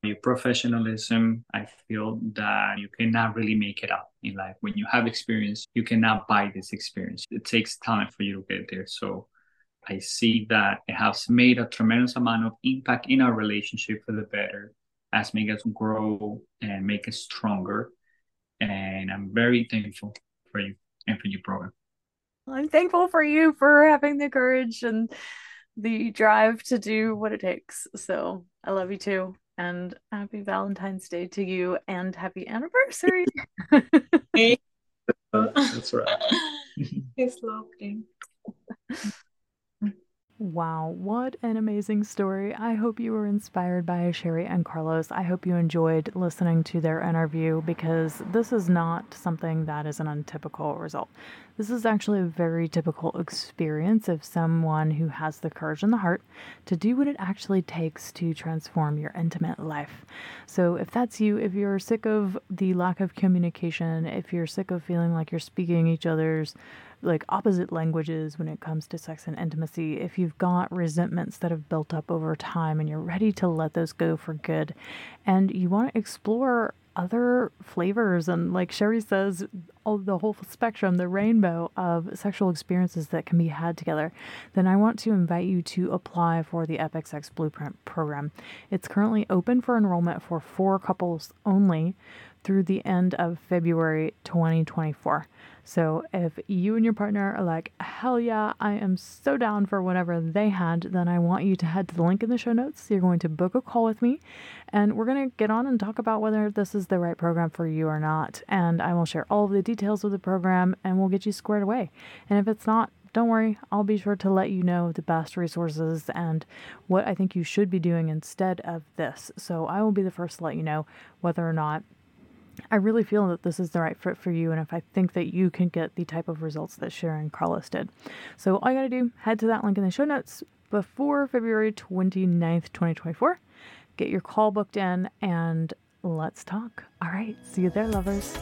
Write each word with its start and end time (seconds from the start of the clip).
your 0.06 0.16
professionalism, 0.16 1.44
I 1.52 1.66
feel 1.88 2.18
that 2.34 2.78
you 2.78 2.88
cannot 2.98 3.34
really 3.34 3.54
make 3.54 3.82
it 3.82 3.90
up 3.90 4.12
in 4.22 4.34
life. 4.34 4.56
When 4.60 4.74
you 4.74 4.86
have 4.90 5.06
experience, 5.06 5.66
you 5.74 5.82
cannot 5.82 6.28
buy 6.28 6.50
this 6.54 6.72
experience. 6.72 7.24
It 7.30 7.44
takes 7.44 7.76
time 7.78 8.08
for 8.08 8.22
you 8.22 8.44
to 8.48 8.54
get 8.54 8.70
there. 8.70 8.86
So 8.86 9.28
I 9.88 9.98
see 9.98 10.46
that 10.50 10.78
it 10.88 10.94
has 10.94 11.28
made 11.28 11.58
a 11.58 11.66
tremendous 11.66 12.16
amount 12.16 12.46
of 12.46 12.52
impact 12.62 13.06
in 13.08 13.20
our 13.20 13.32
relationship 13.32 14.02
for 14.04 14.12
the 14.12 14.22
better, 14.22 14.72
has 15.12 15.34
made 15.34 15.50
us 15.50 15.62
grow 15.72 16.40
and 16.60 16.86
make 16.86 17.06
us 17.08 17.18
stronger. 17.18 17.90
And 18.60 19.10
I'm 19.10 19.30
very 19.32 19.66
thankful 19.70 20.14
for 20.50 20.60
you 20.60 20.74
and 21.06 21.18
for 21.20 21.28
your 21.28 21.40
program. 21.44 21.72
I'm 22.46 22.68
thankful 22.68 23.08
for 23.08 23.22
you 23.22 23.54
for 23.58 23.86
having 23.86 24.18
the 24.18 24.30
courage 24.30 24.82
and 24.82 25.10
the 25.76 26.10
drive 26.10 26.62
to 26.64 26.78
do 26.78 27.16
what 27.16 27.32
it 27.32 27.40
takes. 27.40 27.86
So 27.96 28.44
I 28.62 28.70
love 28.70 28.90
you 28.90 28.98
too 28.98 29.34
and 29.58 29.94
happy 30.10 30.40
Valentine's 30.42 31.08
Day 31.08 31.26
to 31.28 31.44
you 31.44 31.78
and 31.86 32.14
happy 32.14 32.46
anniversary. 32.48 33.26
That's 35.32 35.92
right. 35.92 36.22
it's 37.16 37.42
lovely. 37.42 38.02
Wow, 40.40 40.88
what 40.98 41.36
an 41.42 41.56
amazing 41.56 42.02
story. 42.02 42.52
I 42.52 42.74
hope 42.74 42.98
you 42.98 43.12
were 43.12 43.24
inspired 43.24 43.86
by 43.86 44.10
Sherry 44.10 44.44
and 44.44 44.64
Carlos. 44.64 45.12
I 45.12 45.22
hope 45.22 45.46
you 45.46 45.54
enjoyed 45.54 46.10
listening 46.16 46.64
to 46.64 46.80
their 46.80 47.00
interview 47.00 47.62
because 47.62 48.20
this 48.32 48.52
is 48.52 48.68
not 48.68 49.14
something 49.14 49.66
that 49.66 49.86
is 49.86 50.00
an 50.00 50.08
untypical 50.08 50.74
result. 50.74 51.08
This 51.56 51.70
is 51.70 51.86
actually 51.86 52.18
a 52.18 52.24
very 52.24 52.66
typical 52.66 53.12
experience 53.12 54.08
of 54.08 54.24
someone 54.24 54.90
who 54.90 55.06
has 55.06 55.38
the 55.38 55.50
courage 55.50 55.84
and 55.84 55.92
the 55.92 55.98
heart 55.98 56.20
to 56.66 56.76
do 56.76 56.96
what 56.96 57.06
it 57.06 57.14
actually 57.20 57.62
takes 57.62 58.10
to 58.12 58.34
transform 58.34 58.98
your 58.98 59.12
intimate 59.16 59.60
life. 59.60 60.04
So, 60.46 60.74
if 60.74 60.90
that's 60.90 61.20
you, 61.20 61.36
if 61.36 61.54
you're 61.54 61.78
sick 61.78 62.06
of 62.06 62.36
the 62.50 62.74
lack 62.74 62.98
of 62.98 63.14
communication, 63.14 64.04
if 64.04 64.32
you're 64.32 64.48
sick 64.48 64.72
of 64.72 64.82
feeling 64.82 65.14
like 65.14 65.30
you're 65.30 65.38
speaking 65.38 65.86
each 65.86 66.06
other's 66.06 66.56
like 67.04 67.24
opposite 67.28 67.72
languages 67.72 68.38
when 68.38 68.48
it 68.48 68.60
comes 68.60 68.86
to 68.88 68.98
sex 68.98 69.26
and 69.26 69.38
intimacy, 69.38 70.00
if 70.00 70.18
you've 70.18 70.38
got 70.38 70.72
resentments 70.72 71.38
that 71.38 71.50
have 71.50 71.68
built 71.68 71.92
up 71.94 72.10
over 72.10 72.34
time 72.34 72.80
and 72.80 72.88
you're 72.88 72.98
ready 73.00 73.32
to 73.32 73.48
let 73.48 73.74
those 73.74 73.92
go 73.92 74.16
for 74.16 74.34
good, 74.34 74.74
and 75.26 75.54
you 75.54 75.68
want 75.68 75.92
to 75.92 75.98
explore 75.98 76.74
other 76.96 77.50
flavors 77.62 78.28
and 78.28 78.52
like 78.52 78.70
Sherry 78.70 79.00
says, 79.00 79.46
all 79.84 79.98
the 79.98 80.18
whole 80.18 80.36
spectrum, 80.48 80.96
the 80.96 81.08
rainbow 81.08 81.70
of 81.76 82.08
sexual 82.14 82.50
experiences 82.50 83.08
that 83.08 83.26
can 83.26 83.36
be 83.36 83.48
had 83.48 83.76
together, 83.76 84.12
then 84.54 84.66
I 84.66 84.76
want 84.76 84.98
to 85.00 85.10
invite 85.10 85.46
you 85.46 85.60
to 85.62 85.92
apply 85.92 86.42
for 86.42 86.66
the 86.66 86.78
Sex 87.04 87.30
Blueprint 87.30 87.84
program. 87.84 88.30
It's 88.70 88.88
currently 88.88 89.26
open 89.28 89.60
for 89.60 89.76
enrollment 89.76 90.22
for 90.22 90.40
four 90.40 90.78
couples 90.78 91.32
only 91.44 91.96
through 92.44 92.62
the 92.62 92.84
end 92.84 93.14
of 93.14 93.38
February 93.48 94.14
2024. 94.24 95.26
So 95.64 96.04
if 96.12 96.38
you 96.46 96.76
and 96.76 96.84
your 96.84 96.94
partner 96.94 97.34
are 97.36 97.42
like, 97.42 97.72
hell 97.80 98.20
yeah, 98.20 98.52
I 98.60 98.72
am 98.72 98.96
so 98.98 99.38
down 99.38 99.64
for 99.64 99.82
whatever 99.82 100.20
they 100.20 100.50
had, 100.50 100.82
then 100.82 101.08
I 101.08 101.18
want 101.18 101.44
you 101.44 101.56
to 101.56 101.66
head 101.66 101.88
to 101.88 101.94
the 101.94 102.02
link 102.02 102.22
in 102.22 102.28
the 102.28 102.36
show 102.36 102.52
notes. 102.52 102.86
You're 102.90 103.00
going 103.00 103.18
to 103.20 103.30
book 103.30 103.54
a 103.54 103.62
call 103.62 103.84
with 103.84 104.02
me, 104.02 104.20
and 104.68 104.94
we're 104.94 105.06
going 105.06 105.30
to 105.30 105.36
get 105.36 105.50
on 105.50 105.66
and 105.66 105.80
talk 105.80 105.98
about 105.98 106.20
whether 106.20 106.50
this 106.50 106.74
is 106.74 106.88
the 106.88 106.98
right 106.98 107.16
program 107.16 107.48
for 107.48 107.66
you 107.66 107.88
or 107.88 107.98
not. 107.98 108.42
And 108.48 108.82
I 108.82 108.92
will 108.92 109.06
share 109.06 109.26
all 109.30 109.46
of 109.46 109.52
the 109.52 109.62
details 109.62 110.04
of 110.04 110.10
the 110.10 110.18
program 110.18 110.76
and 110.84 110.98
we'll 110.98 111.08
get 111.08 111.26
you 111.26 111.32
squared 111.32 111.62
away. 111.62 111.90
And 112.28 112.38
if 112.38 112.46
it's 112.46 112.66
not, 112.66 112.90
don't 113.12 113.28
worry, 113.28 113.58
I'll 113.70 113.84
be 113.84 113.96
sure 113.96 114.16
to 114.16 114.30
let 114.30 114.50
you 114.50 114.64
know 114.64 114.90
the 114.90 115.00
best 115.00 115.36
resources 115.36 116.10
and 116.14 116.44
what 116.88 117.06
I 117.06 117.14
think 117.14 117.36
you 117.36 117.44
should 117.44 117.70
be 117.70 117.78
doing 117.78 118.08
instead 118.08 118.60
of 118.62 118.82
this. 118.96 119.30
So 119.36 119.66
I 119.66 119.82
will 119.82 119.92
be 119.92 120.02
the 120.02 120.10
first 120.10 120.38
to 120.38 120.44
let 120.44 120.56
you 120.56 120.64
know 120.64 120.84
whether 121.20 121.48
or 121.48 121.52
not 121.52 121.84
I 122.70 122.76
really 122.76 123.04
feel 123.04 123.28
that 123.28 123.42
this 123.42 123.60
is 123.60 123.70
the 123.70 123.80
right 123.80 123.96
fit 123.96 124.16
for 124.16 124.30
you, 124.30 124.52
and 124.52 124.60
if 124.60 124.72
I 124.72 124.82
think 124.92 125.12
that 125.14 125.34
you 125.34 125.50
can 125.50 125.68
get 125.68 125.94
the 125.94 126.04
type 126.04 126.28
of 126.28 126.42
results 126.42 126.76
that 126.76 126.92
Sherry 126.92 127.20
and 127.20 127.32
Carlos 127.32 127.68
did. 127.68 127.90
So, 128.36 128.56
all 128.56 128.70
you 128.70 128.76
gotta 128.76 128.88
do, 128.88 129.10
head 129.20 129.38
to 129.40 129.46
that 129.48 129.64
link 129.64 129.78
in 129.78 129.84
the 129.84 129.90
show 129.90 130.04
notes 130.04 130.42
before 130.70 131.26
February 131.26 131.72
29th, 131.72 132.72
2024. 132.72 133.38
Get 133.96 134.08
your 134.08 134.20
call 134.20 134.50
booked 134.50 134.76
in, 134.76 135.08
and 135.20 135.72
let's 136.02 136.44
talk. 136.44 136.84
All 137.00 137.10
right, 137.10 137.36
see 137.44 137.62
you 137.62 137.70
there, 137.70 137.86
lovers. 137.86 138.36